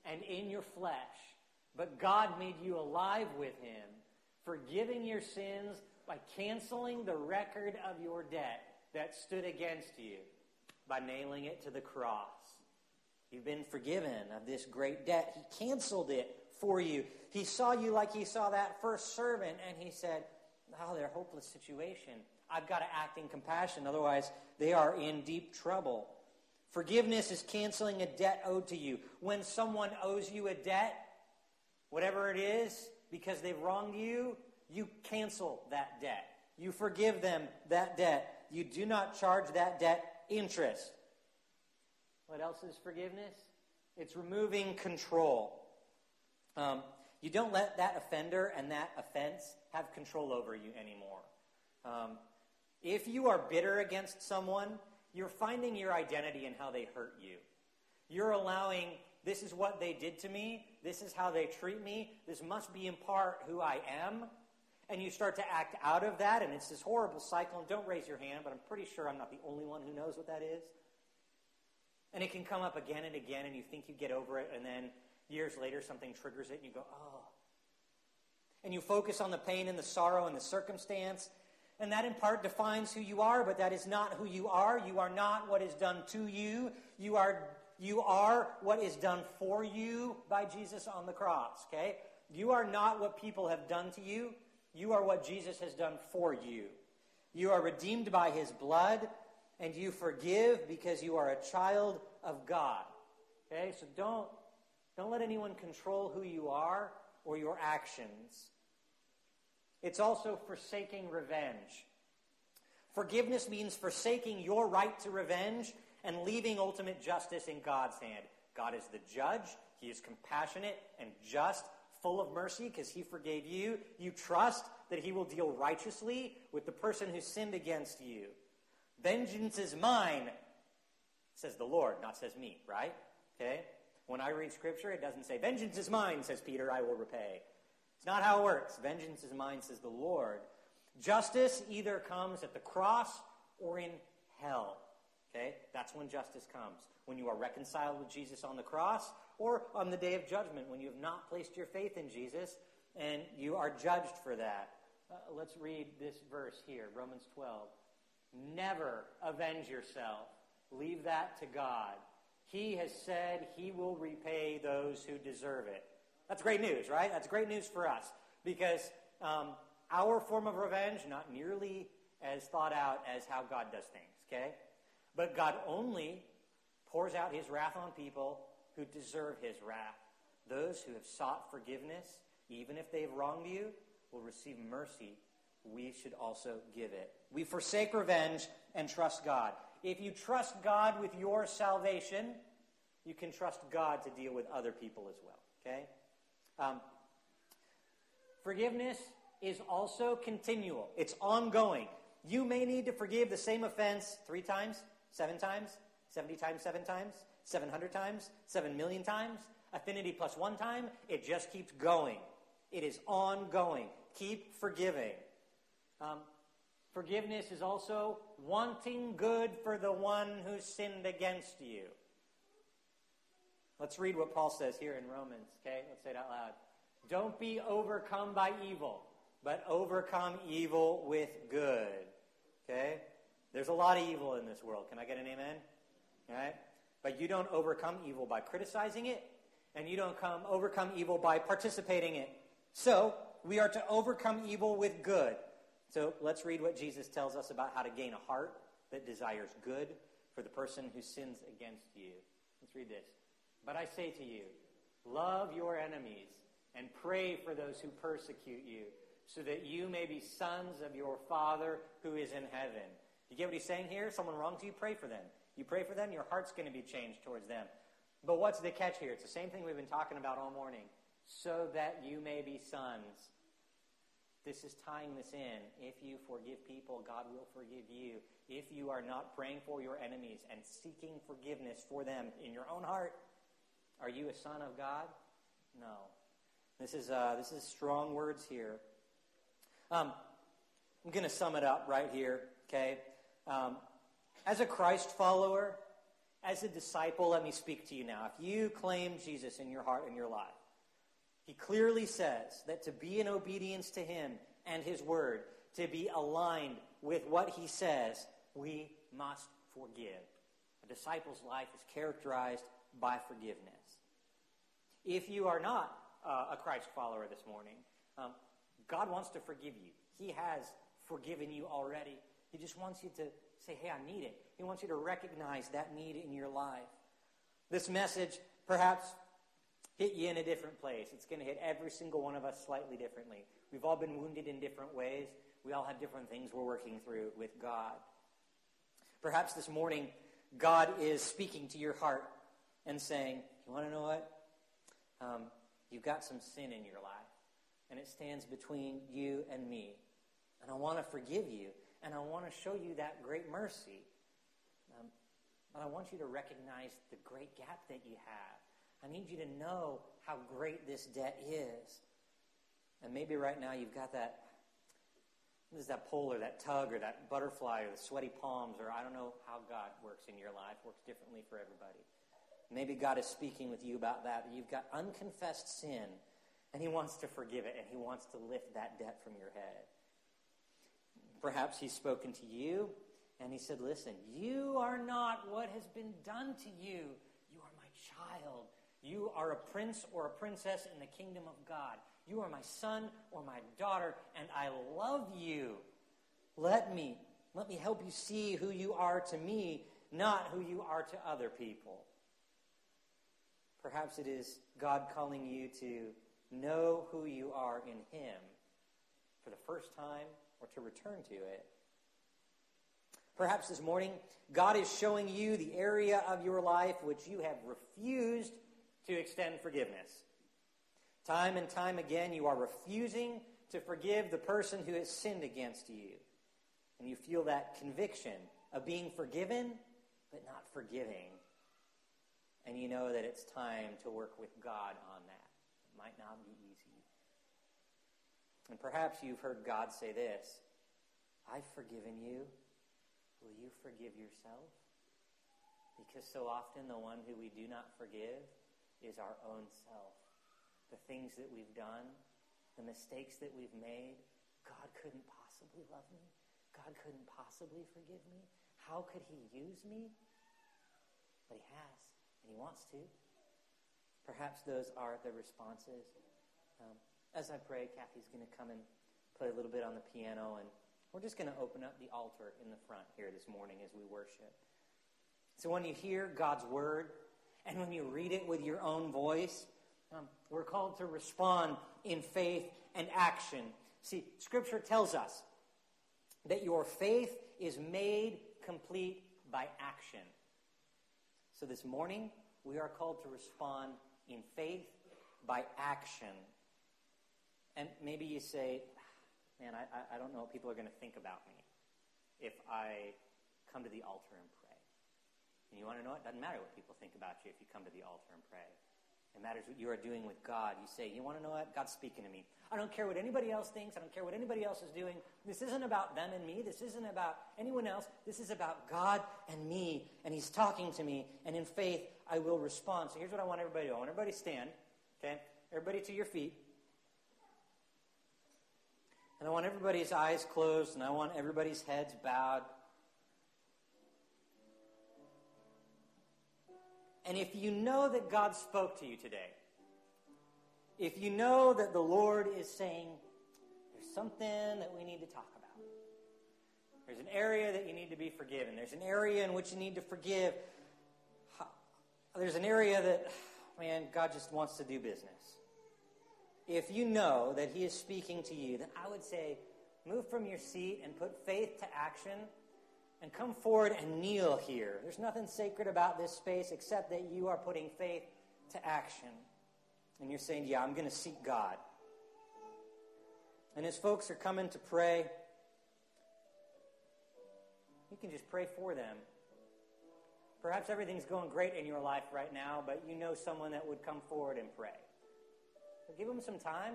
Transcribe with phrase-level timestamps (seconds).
[0.04, 0.94] and in your flesh,
[1.76, 3.88] but God made you alive with him,
[4.44, 5.76] forgiving your sins
[6.06, 8.62] by canceling the record of your debt
[8.94, 10.16] that stood against you
[10.88, 12.28] by nailing it to the cross.
[13.30, 15.34] You've been forgiven of this great debt.
[15.34, 17.04] He canceled it for you.
[17.30, 20.24] He saw you like he saw that first servant, and he said,
[20.80, 22.14] Oh, their hopeless situation.
[22.50, 26.08] I've got to act in compassion, otherwise, they are in deep trouble.
[26.70, 28.98] Forgiveness is canceling a debt owed to you.
[29.20, 30.94] When someone owes you a debt,
[31.90, 34.36] whatever it is, because they've wronged you,
[34.72, 36.28] you cancel that debt.
[36.56, 38.46] You forgive them that debt.
[38.50, 40.92] You do not charge that debt interest.
[42.26, 43.34] What else is forgiveness?
[43.96, 45.58] It's removing control.
[46.56, 46.82] Um,
[47.20, 51.20] you don't let that offender and that offense have control over you anymore.
[51.84, 52.18] Um,
[52.82, 54.68] if you are bitter against someone,
[55.12, 57.36] you're finding your identity in how they hurt you.
[58.08, 58.88] You're allowing,
[59.24, 62.72] this is what they did to me, this is how they treat me, this must
[62.74, 64.24] be in part who I am.
[64.90, 67.58] And you start to act out of that, and it's this horrible cycle.
[67.58, 69.94] And don't raise your hand, but I'm pretty sure I'm not the only one who
[69.94, 70.62] knows what that is.
[72.12, 74.50] And it can come up again and again, and you think you get over it,
[74.54, 74.90] and then
[75.28, 77.20] years later something triggers it, and you go, oh.
[78.64, 81.30] And you focus on the pain and the sorrow and the circumstance,
[81.80, 84.80] and that in part defines who you are, but that is not who you are.
[84.86, 86.70] You are not what is done to you.
[86.98, 87.48] You are,
[87.80, 91.96] you are what is done for you by Jesus on the cross, okay?
[92.30, 94.34] You are not what people have done to you.
[94.74, 96.64] You are what Jesus has done for you.
[97.34, 99.08] You are redeemed by his blood
[99.60, 102.84] and you forgive because you are a child of God.
[103.50, 103.72] Okay?
[103.78, 104.28] So don't,
[104.96, 106.90] don't let anyone control who you are
[107.24, 108.50] or your actions.
[109.82, 111.86] It's also forsaking revenge.
[112.94, 115.72] Forgiveness means forsaking your right to revenge
[116.04, 118.24] and leaving ultimate justice in God's hand.
[118.56, 119.56] God is the judge.
[119.80, 121.64] He is compassionate and just,
[122.02, 123.78] full of mercy because he forgave you.
[123.98, 128.26] You trust that he will deal righteously with the person who sinned against you.
[129.02, 130.30] Vengeance is mine,
[131.34, 132.94] says the Lord, not says me, right?
[133.40, 133.62] Okay?
[134.06, 137.40] When I read scripture, it doesn't say, Vengeance is mine, says Peter, I will repay.
[137.96, 138.78] It's not how it works.
[138.82, 140.40] Vengeance is mine, says the Lord.
[141.00, 143.22] Justice either comes at the cross
[143.58, 143.90] or in
[144.40, 144.78] hell.
[145.34, 145.54] Okay?
[145.72, 146.82] That's when justice comes.
[147.06, 149.12] When you are reconciled with Jesus on the cross
[149.42, 152.58] or on the day of judgment when you have not placed your faith in Jesus
[152.94, 154.70] and you are judged for that.
[155.10, 157.68] Uh, let's read this verse here, Romans 12.
[158.54, 160.28] Never avenge yourself.
[160.70, 161.94] Leave that to God.
[162.46, 165.82] He has said he will repay those who deserve it.
[166.28, 167.10] That's great news, right?
[167.10, 168.04] That's great news for us
[168.44, 169.48] because um,
[169.90, 171.88] our form of revenge, not nearly
[172.22, 174.52] as thought out as how God does things, okay?
[175.16, 176.22] But God only
[176.86, 178.38] pours out his wrath on people
[178.76, 179.98] who deserve his wrath.
[180.48, 183.66] Those who have sought forgiveness, even if they've wronged you,
[184.10, 185.16] will receive mercy
[185.64, 187.10] we should also give it.
[187.30, 189.52] We forsake revenge and trust God.
[189.82, 192.34] If you trust God with your salvation,
[193.04, 195.38] you can trust God to deal with other people as well.
[195.64, 195.84] Okay?
[196.58, 196.80] Um,
[198.42, 198.98] forgiveness
[199.40, 201.88] is also continual, it's ongoing.
[202.24, 205.70] You may need to forgive the same offense three times, seven times,
[206.10, 207.14] 70 times, seven times,
[207.44, 209.40] 700 times, 7 million times,
[209.72, 210.86] affinity plus one time.
[211.08, 212.18] It just keeps going.
[212.70, 213.86] It is ongoing.
[214.18, 215.12] Keep forgiving.
[216.00, 216.18] Um,
[216.92, 221.82] forgiveness is also wanting good for the one who sinned against you.
[223.78, 225.82] Let's read what Paul says here in Romans, okay?
[225.88, 226.52] Let's say it out loud.
[227.10, 229.02] Don't be overcome by evil,
[229.42, 232.06] but overcome evil with good.
[232.68, 233.00] Okay?
[233.52, 234.84] There's a lot of evil in this world.
[234.88, 235.56] Can I get an amen?
[236.30, 236.54] All right?
[237.02, 239.22] But you don't overcome evil by criticizing it,
[239.74, 242.30] and you don't come overcome evil by participating in it.
[242.72, 245.36] So, we are to overcome evil with good.
[245.88, 248.58] So let's read what Jesus tells us about how to gain a heart
[248.90, 249.88] that desires good
[250.34, 252.12] for the person who sins against you.
[252.62, 253.04] Let's read this.
[253.66, 254.42] But I say to you,
[255.04, 256.28] love your enemies
[256.74, 258.84] and pray for those who persecute you,
[259.26, 262.88] so that you may be sons of your Father who is in heaven.
[263.28, 264.10] You get what he's saying here?
[264.10, 265.24] Someone wrongs you, pray for them.
[265.56, 267.66] You pray for them, your heart's going to be changed towards them.
[268.24, 269.12] But what's the catch here?
[269.12, 270.84] It's the same thing we've been talking about all morning.
[271.26, 273.30] So that you may be sons
[274.44, 275.60] This is tying this in.
[275.80, 278.14] If you forgive people, God will forgive you.
[278.48, 282.66] If you are not praying for your enemies and seeking forgiveness for them in your
[282.74, 283.12] own heart,
[284.00, 285.06] are you a son of God?
[285.78, 286.10] No.
[286.80, 288.80] This is, uh, this is strong words here.
[289.92, 290.12] Um,
[291.04, 292.98] I'm going to sum it up right here, okay?
[293.46, 293.76] Um,
[294.46, 295.76] as a Christ follower,
[296.44, 298.30] as a disciple, let me speak to you now.
[298.38, 300.48] If you claim Jesus in your heart and your life,
[301.44, 304.32] he clearly says that to be in obedience to him
[304.66, 305.42] and his word,
[305.76, 310.22] to be aligned with what he says, we must forgive.
[310.84, 312.64] A disciple's life is characterized
[313.00, 313.98] by forgiveness.
[315.04, 317.76] If you are not uh, a Christ follower this morning,
[318.18, 318.32] um,
[318.88, 319.92] God wants to forgive you.
[320.18, 320.62] He has
[321.06, 322.18] forgiven you already.
[322.50, 323.24] He just wants you to
[323.66, 324.36] say, hey, I need it.
[324.56, 326.80] He wants you to recognize that need in your life.
[327.70, 329.06] This message perhaps
[329.98, 331.08] hit you in a different place.
[331.12, 333.44] It's going to hit every single one of us slightly differently.
[333.72, 335.28] We've all been wounded in different ways.
[335.64, 337.92] We all have different things we're working through with God.
[339.22, 340.08] Perhaps this morning,
[340.58, 342.24] God is speaking to your heart
[342.84, 344.30] and saying, You want to know what?
[345.20, 345.42] Um,
[345.90, 347.30] you've got some sin in your life,
[347.90, 349.94] and it stands between you and me.
[350.62, 351.68] And I want to forgive you,
[352.02, 354.04] and I want to show you that great mercy.
[354.98, 355.06] Um,
[355.72, 358.62] but I want you to recognize the great gap that you have
[359.04, 362.00] I need you to know how great this debt is.
[363.02, 364.38] And maybe right now you've got that,
[365.72, 368.92] this is that pull or that tug or that butterfly or the sweaty palms or
[368.92, 372.06] I don't know how God works in your life, works differently for everybody.
[372.72, 376.06] Maybe God is speaking with you about that you've got unconfessed sin
[376.72, 379.50] and He wants to forgive it and He wants to lift that debt from your
[379.52, 379.82] head.
[381.42, 382.88] Perhaps He's spoken to you
[383.40, 387.00] and He said, Listen, you are not what has been done to you.
[387.52, 388.66] You are my child.
[389.02, 391.96] You are a prince or a princess in the kingdom of God.
[392.28, 395.74] You are my son or my daughter, and I love you.
[396.56, 397.18] Let me,
[397.52, 401.16] let me help you see who you are to me, not who you are to
[401.26, 402.04] other people.
[403.82, 406.10] Perhaps it is God calling you to
[406.52, 408.36] know who you are in Him
[409.42, 410.26] for the first time
[410.62, 411.66] or to return to it.
[413.36, 414.12] Perhaps this morning,
[414.52, 418.52] God is showing you the area of your life which you have refused
[419.06, 420.10] to extend forgiveness.
[421.26, 423.40] Time and time again, you are refusing
[423.70, 426.10] to forgive the person who has sinned against you.
[426.98, 428.36] And you feel that conviction
[428.72, 429.72] of being forgiven,
[430.30, 431.30] but not forgiving.
[432.66, 435.48] And you know that it's time to work with God on that.
[435.92, 436.71] It might not be easy.
[438.70, 440.60] And perhaps you've heard God say this
[441.48, 442.46] I've forgiven you.
[443.42, 444.70] Will you forgive yourself?
[445.98, 448.42] Because so often the one who we do not forgive
[449.02, 450.14] is our own self.
[450.94, 452.06] The things that we've done,
[452.78, 454.22] the mistakes that we've made.
[454.62, 456.22] God couldn't possibly love me.
[456.72, 458.46] God couldn't possibly forgive me.
[458.78, 460.08] How could he use me?
[461.50, 461.98] But he has,
[462.42, 463.00] and he wants to.
[464.24, 466.14] Perhaps those are the responses.
[466.78, 466.96] Um,
[467.34, 468.80] as I pray, Kathy's going to come and
[469.38, 470.68] play a little bit on the piano, and
[471.12, 473.90] we're just going to open up the altar in the front here this morning as
[473.94, 474.52] we worship.
[475.56, 477.10] So when you hear God's word,
[477.66, 479.66] and when you read it with your own voice,
[480.12, 482.64] um, we're called to respond in faith
[482.94, 483.60] and action.
[484.02, 485.42] See, Scripture tells us
[486.48, 487.30] that your faith
[487.60, 490.20] is made complete by action.
[491.58, 492.30] So this morning,
[492.64, 493.92] we are called to respond
[494.28, 494.86] in faith
[495.46, 496.28] by action.
[497.76, 498.84] And maybe you say,
[499.60, 501.64] man, I, I don't know what people are going to think about me
[502.40, 503.16] if I
[503.72, 504.76] come to the altar and pray.
[505.72, 506.20] And you want to know it?
[506.20, 508.68] Doesn't matter what people think about you if you come to the altar and pray.
[509.34, 510.76] It matters what you are doing with God.
[510.80, 511.74] You say, You want to know what?
[511.74, 512.44] God's speaking to me.
[512.70, 513.96] I don't care what anybody else thinks.
[513.96, 515.16] I don't care what anybody else is doing.
[515.46, 516.62] This isn't about them and me.
[516.64, 518.06] This isn't about anyone else.
[518.26, 519.20] This is about God
[519.50, 520.10] and me.
[520.24, 521.26] And He's talking to me.
[521.46, 523.10] And in faith, I will respond.
[523.10, 524.70] So here's what I want everybody to do I want everybody to stand.
[525.22, 525.40] Okay?
[525.72, 526.54] Everybody to your feet.
[529.42, 530.94] And I want everybody's eyes closed.
[530.94, 532.62] And I want everybody's heads bowed.
[537.26, 539.50] And if you know that God spoke to you today,
[540.96, 543.08] if you know that the Lord is saying,
[543.92, 545.84] there's something that we need to talk about,
[547.04, 549.76] there's an area that you need to be forgiven, there's an area in which you
[549.76, 550.54] need to forgive,
[552.38, 553.32] there's an area that,
[553.80, 555.56] man, God just wants to do business.
[556.72, 559.58] If you know that He is speaking to you, then I would say,
[560.08, 562.38] move from your seat and put faith to action
[563.20, 564.98] and come forward and kneel here.
[565.02, 568.22] There's nothing sacred about this space except that you are putting faith
[568.72, 569.28] to action.
[570.20, 571.76] And you're saying, Yeah, I'm going to seek God.
[573.76, 575.26] And as folks are coming to pray,
[578.10, 579.16] you can just pray for them.
[580.62, 584.02] Perhaps everything's going great in your life right now, but you know someone that would
[584.02, 584.90] come forward and pray.
[586.18, 586.94] Give them some time,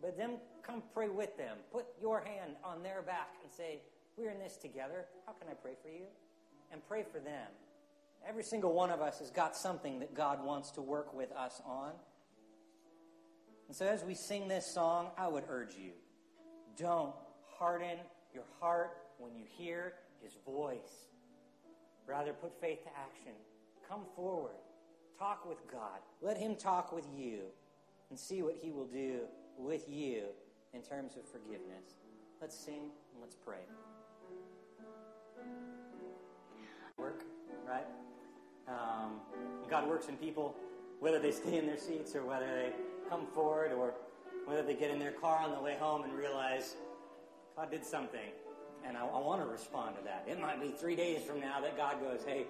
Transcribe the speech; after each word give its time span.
but 0.00 0.16
then 0.16 0.38
come 0.62 0.82
pray 0.92 1.08
with 1.08 1.36
them. 1.36 1.56
Put 1.72 1.86
your 2.00 2.20
hand 2.20 2.56
on 2.64 2.82
their 2.82 3.02
back 3.02 3.36
and 3.42 3.52
say, 3.52 3.80
We're 4.16 4.30
in 4.30 4.38
this 4.38 4.56
together. 4.56 5.06
How 5.26 5.32
can 5.32 5.48
I 5.48 5.54
pray 5.54 5.72
for 5.82 5.88
you? 5.88 6.06
And 6.72 6.86
pray 6.86 7.04
for 7.10 7.18
them. 7.18 7.48
Every 8.28 8.42
single 8.42 8.72
one 8.72 8.90
of 8.90 9.00
us 9.00 9.20
has 9.20 9.30
got 9.30 9.56
something 9.56 10.00
that 10.00 10.14
God 10.14 10.44
wants 10.44 10.72
to 10.72 10.82
work 10.82 11.14
with 11.14 11.30
us 11.32 11.60
on. 11.64 11.92
And 13.68 13.76
so 13.76 13.86
as 13.86 14.04
we 14.04 14.14
sing 14.14 14.48
this 14.48 14.66
song, 14.66 15.10
I 15.16 15.28
would 15.28 15.44
urge 15.48 15.74
you 15.76 15.92
don't 16.76 17.14
harden 17.58 17.98
your 18.34 18.44
heart 18.60 18.98
when 19.18 19.34
you 19.34 19.44
hear 19.56 19.94
his 20.22 20.36
voice. 20.44 21.06
Rather, 22.06 22.32
put 22.32 22.60
faith 22.60 22.84
to 22.84 22.90
action. 22.90 23.32
Come 23.88 24.02
forward. 24.14 24.56
Talk 25.18 25.48
with 25.48 25.58
God. 25.70 26.00
Let 26.20 26.36
him 26.36 26.54
talk 26.54 26.92
with 26.92 27.06
you 27.16 27.44
and 28.10 28.18
see 28.18 28.42
what 28.42 28.56
he 28.60 28.70
will 28.70 28.86
do 28.86 29.20
with 29.58 29.88
you 29.88 30.24
in 30.74 30.82
terms 30.82 31.16
of 31.16 31.24
forgiveness. 31.28 31.94
Let's 32.40 32.56
sing 32.56 32.90
and 33.12 33.20
let's 33.20 33.36
pray. 33.36 33.60
Work, 36.96 37.24
right? 37.66 37.86
Um, 38.68 39.20
God 39.68 39.88
works 39.88 40.08
in 40.08 40.16
people, 40.16 40.54
whether 41.00 41.18
they 41.18 41.30
stay 41.30 41.58
in 41.58 41.66
their 41.66 41.78
seats 41.78 42.14
or 42.14 42.24
whether 42.24 42.46
they 42.46 42.72
come 43.08 43.26
forward 43.26 43.72
or 43.72 43.94
whether 44.44 44.62
they 44.62 44.74
get 44.74 44.90
in 44.90 44.98
their 44.98 45.12
car 45.12 45.40
on 45.40 45.52
the 45.52 45.60
way 45.60 45.76
home 45.78 46.04
and 46.04 46.12
realize 46.12 46.76
God 47.56 47.70
did 47.70 47.84
something. 47.84 48.30
And 48.86 48.96
I, 48.96 49.04
I 49.04 49.18
want 49.18 49.42
to 49.42 49.48
respond 49.48 49.96
to 49.96 50.04
that. 50.04 50.26
It 50.28 50.40
might 50.40 50.60
be 50.60 50.68
three 50.68 50.94
days 50.96 51.22
from 51.22 51.40
now 51.40 51.60
that 51.60 51.76
God 51.76 52.00
goes, 52.00 52.20
hey, 52.26 52.46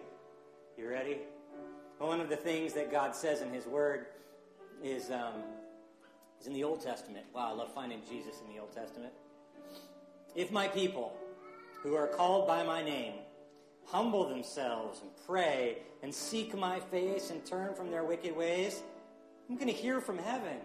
you 0.77 0.89
ready? 0.89 1.19
one 1.99 2.21
of 2.21 2.29
the 2.29 2.37
things 2.37 2.75
that 2.75 2.93
God 2.93 3.15
says 3.15 3.41
in 3.41 3.51
His 3.53 3.67
Word 3.67 4.07
is, 4.83 5.11
um, 5.11 5.43
is 6.41 6.47
in 6.47 6.53
the 6.53 6.65
Old 6.65 6.81
Testament. 6.81 7.27
Wow, 7.35 7.51
I 7.53 7.55
love 7.55 7.73
finding 7.73 8.01
Jesus 8.09 8.41
in 8.47 8.55
the 8.55 8.61
Old 8.61 8.73
Testament. 8.73 9.13
If 10.35 10.51
my 10.53 10.69
people, 10.69 11.17
who 11.83 11.95
are 11.95 12.09
called 12.09 12.47
by 12.47 12.63
my 12.63 12.83
name, 12.83 13.15
humble 13.87 14.29
themselves 14.29 15.01
and 15.01 15.11
pray 15.27 15.79
and 16.03 16.13
seek 16.13 16.57
my 16.57 16.81
face 16.81 17.31
and 17.31 17.45
turn 17.47 17.75
from 17.75 17.91
their 17.91 18.05
wicked 18.05 18.37
ways, 18.37 18.83
I'm 19.49 19.57
going 19.57 19.69
to 19.69 19.75
hear 19.75 20.01
from 20.01 20.19
heaven 20.19 20.57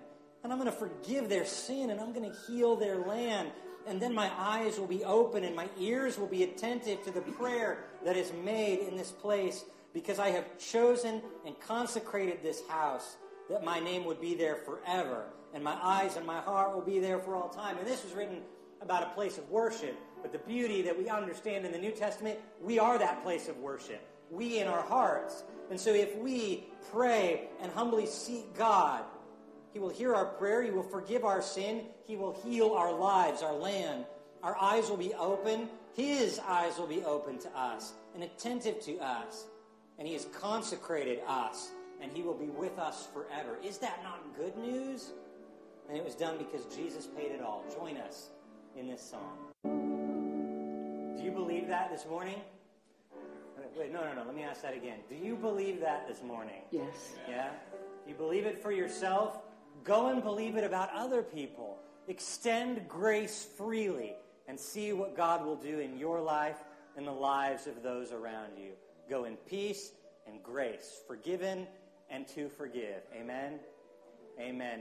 and 0.44 0.52
I'm 0.52 0.60
going 0.60 0.72
to 0.72 0.78
forgive 0.78 1.30
their 1.30 1.46
sin 1.46 1.92
and 1.92 2.00
I'm 2.00 2.14
going 2.14 2.30
to 2.30 2.38
heal 2.48 2.76
their 2.76 2.98
land. 2.98 3.52
And 3.88 4.02
then 4.02 4.14
my 4.14 4.32
eyes 4.38 4.80
will 4.80 4.88
be 4.88 5.04
open 5.04 5.44
and 5.44 5.56
my 5.56 5.68
ears 5.80 6.18
will 6.18 6.28
be 6.28 6.44
attentive 6.44 7.04
to 7.06 7.12
the 7.12 7.22
prayer 7.22 7.86
that 8.04 8.18
is 8.18 8.32
made 8.44 8.80
in 8.80 8.98
this 8.98 9.12
place 9.12 9.64
because 9.94 10.20
I 10.20 10.30
have 10.30 10.58
chosen 10.58 11.22
and 11.46 11.60
consecrated 11.60 12.42
this 12.42 12.68
house 12.68 13.18
that 13.52 13.64
my 13.64 13.80
name 13.80 14.06
would 14.06 14.20
be 14.20 14.34
there 14.36 14.56
forever 14.56 15.26
and 15.54 15.64
my 15.64 15.78
eyes 15.82 16.16
and 16.16 16.26
my 16.26 16.40
heart 16.40 16.74
will 16.74 16.82
be 16.82 17.00
there 17.00 17.20
for 17.20 17.36
all 17.36 17.50
time. 17.50 17.78
And 17.78 17.88
this 17.88 18.04
was 18.04 18.14
written 18.14 18.42
about 18.82 19.04
a 19.04 19.08
place 19.08 19.38
of 19.38 19.50
worship. 19.50 19.96
But 20.22 20.32
the 20.32 20.40
beauty 20.40 20.82
that 20.84 20.98
we 20.98 21.10
understand 21.10 21.66
in 21.66 21.72
the 21.72 21.78
New 21.78 21.92
Testament, 21.92 22.40
we 22.62 22.80
are 22.80 22.98
that 22.98 23.24
place 23.24 23.48
of 23.48 23.58
worship. 23.58 24.08
We 24.30 24.60
in 24.60 24.68
our 24.68 24.82
hearts. 24.82 25.44
And 25.70 25.80
so 25.80 25.94
if 25.94 26.16
we 26.18 26.66
pray 26.92 27.50
and 27.62 27.72
humbly 27.72 28.06
seek 28.06 28.56
God, 28.56 29.04
He 29.74 29.80
will 29.80 29.90
hear 29.90 30.16
our 30.16 30.26
prayer. 30.26 30.64
He 30.64 30.72
will 30.72 30.84
forgive 30.84 31.26
our 31.26 31.42
sin. 31.42 31.84
He 32.06 32.16
will 32.16 32.40
heal 32.44 32.74
our 32.74 32.94
lives, 32.94 33.42
our 33.42 33.56
land. 33.56 34.06
Our 34.44 34.56
eyes 34.60 34.90
will 34.90 34.98
be 34.98 35.14
open. 35.16 35.70
His 35.96 36.40
eyes 36.40 36.78
will 36.78 36.88
be 36.88 37.04
open 37.04 37.40
to 37.40 37.50
us 37.58 37.94
and 38.14 38.24
attentive 38.24 38.80
to 38.82 38.98
us. 39.00 39.46
And 39.98 40.08
He 40.08 40.14
has 40.14 40.26
consecrated 40.26 41.20
us, 41.28 41.72
and 42.02 42.12
He 42.12 42.22
will 42.22 42.34
be 42.34 42.48
with 42.48 42.78
us 42.80 43.08
forever. 43.14 43.58
Is 43.64 43.78
that 43.80 44.02
not 44.04 44.36
good 44.36 44.58
news? 44.58 45.12
And 45.88 45.98
it 45.98 46.04
was 46.04 46.16
done 46.16 46.38
because 46.38 46.66
Jesus 46.74 47.08
paid 47.08 47.32
it 47.32 47.42
all. 47.42 47.64
Join 47.74 47.98
us 47.98 48.30
in 48.78 48.88
this 48.88 49.02
song. 49.02 49.38
Do 51.18 51.24
you 51.24 51.32
believe 51.32 51.68
that 51.68 51.92
this 51.92 52.06
morning? 52.06 52.42
Wait, 53.78 53.92
no, 53.94 54.02
no, 54.02 54.14
no. 54.14 54.24
Let 54.26 54.36
me 54.36 54.44
ask 54.44 54.62
that 54.64 54.76
again. 54.76 55.00
Do 55.10 55.16
you 55.16 55.36
believe 55.36 55.80
that 55.82 56.08
this 56.08 56.24
morning? 56.24 56.62
Yes. 56.72 57.14
Yeah? 57.30 57.50
You 58.08 58.14
believe 58.16 58.46
it 58.46 58.62
for 58.62 58.72
yourself? 58.72 59.40
Go 59.84 60.10
and 60.10 60.22
believe 60.24 60.56
it 60.56 60.64
about 60.64 60.90
other 60.94 61.22
people. 61.22 61.78
Extend 62.08 62.88
grace 62.88 63.48
freely 63.58 64.16
and 64.48 64.60
see 64.60 64.92
what 64.94 65.16
God 65.16 65.46
will 65.46 65.56
do 65.56 65.80
in 65.80 65.98
your 65.98 66.20
life 66.20 66.58
and 66.98 67.08
the 67.08 67.12
lives 67.12 67.68
of 67.68 67.82
those 67.84 68.12
around 68.12 68.58
you. 68.58 68.72
Go 69.10 69.26
in 69.26 69.36
peace 69.38 69.92
and 70.28 70.44
grace, 70.44 71.02
forgiven 71.08 71.68
and 72.12 72.28
to 72.30 72.50
forgive. 72.50 73.02
Amen. 73.16 73.60
Amen. 74.40 74.80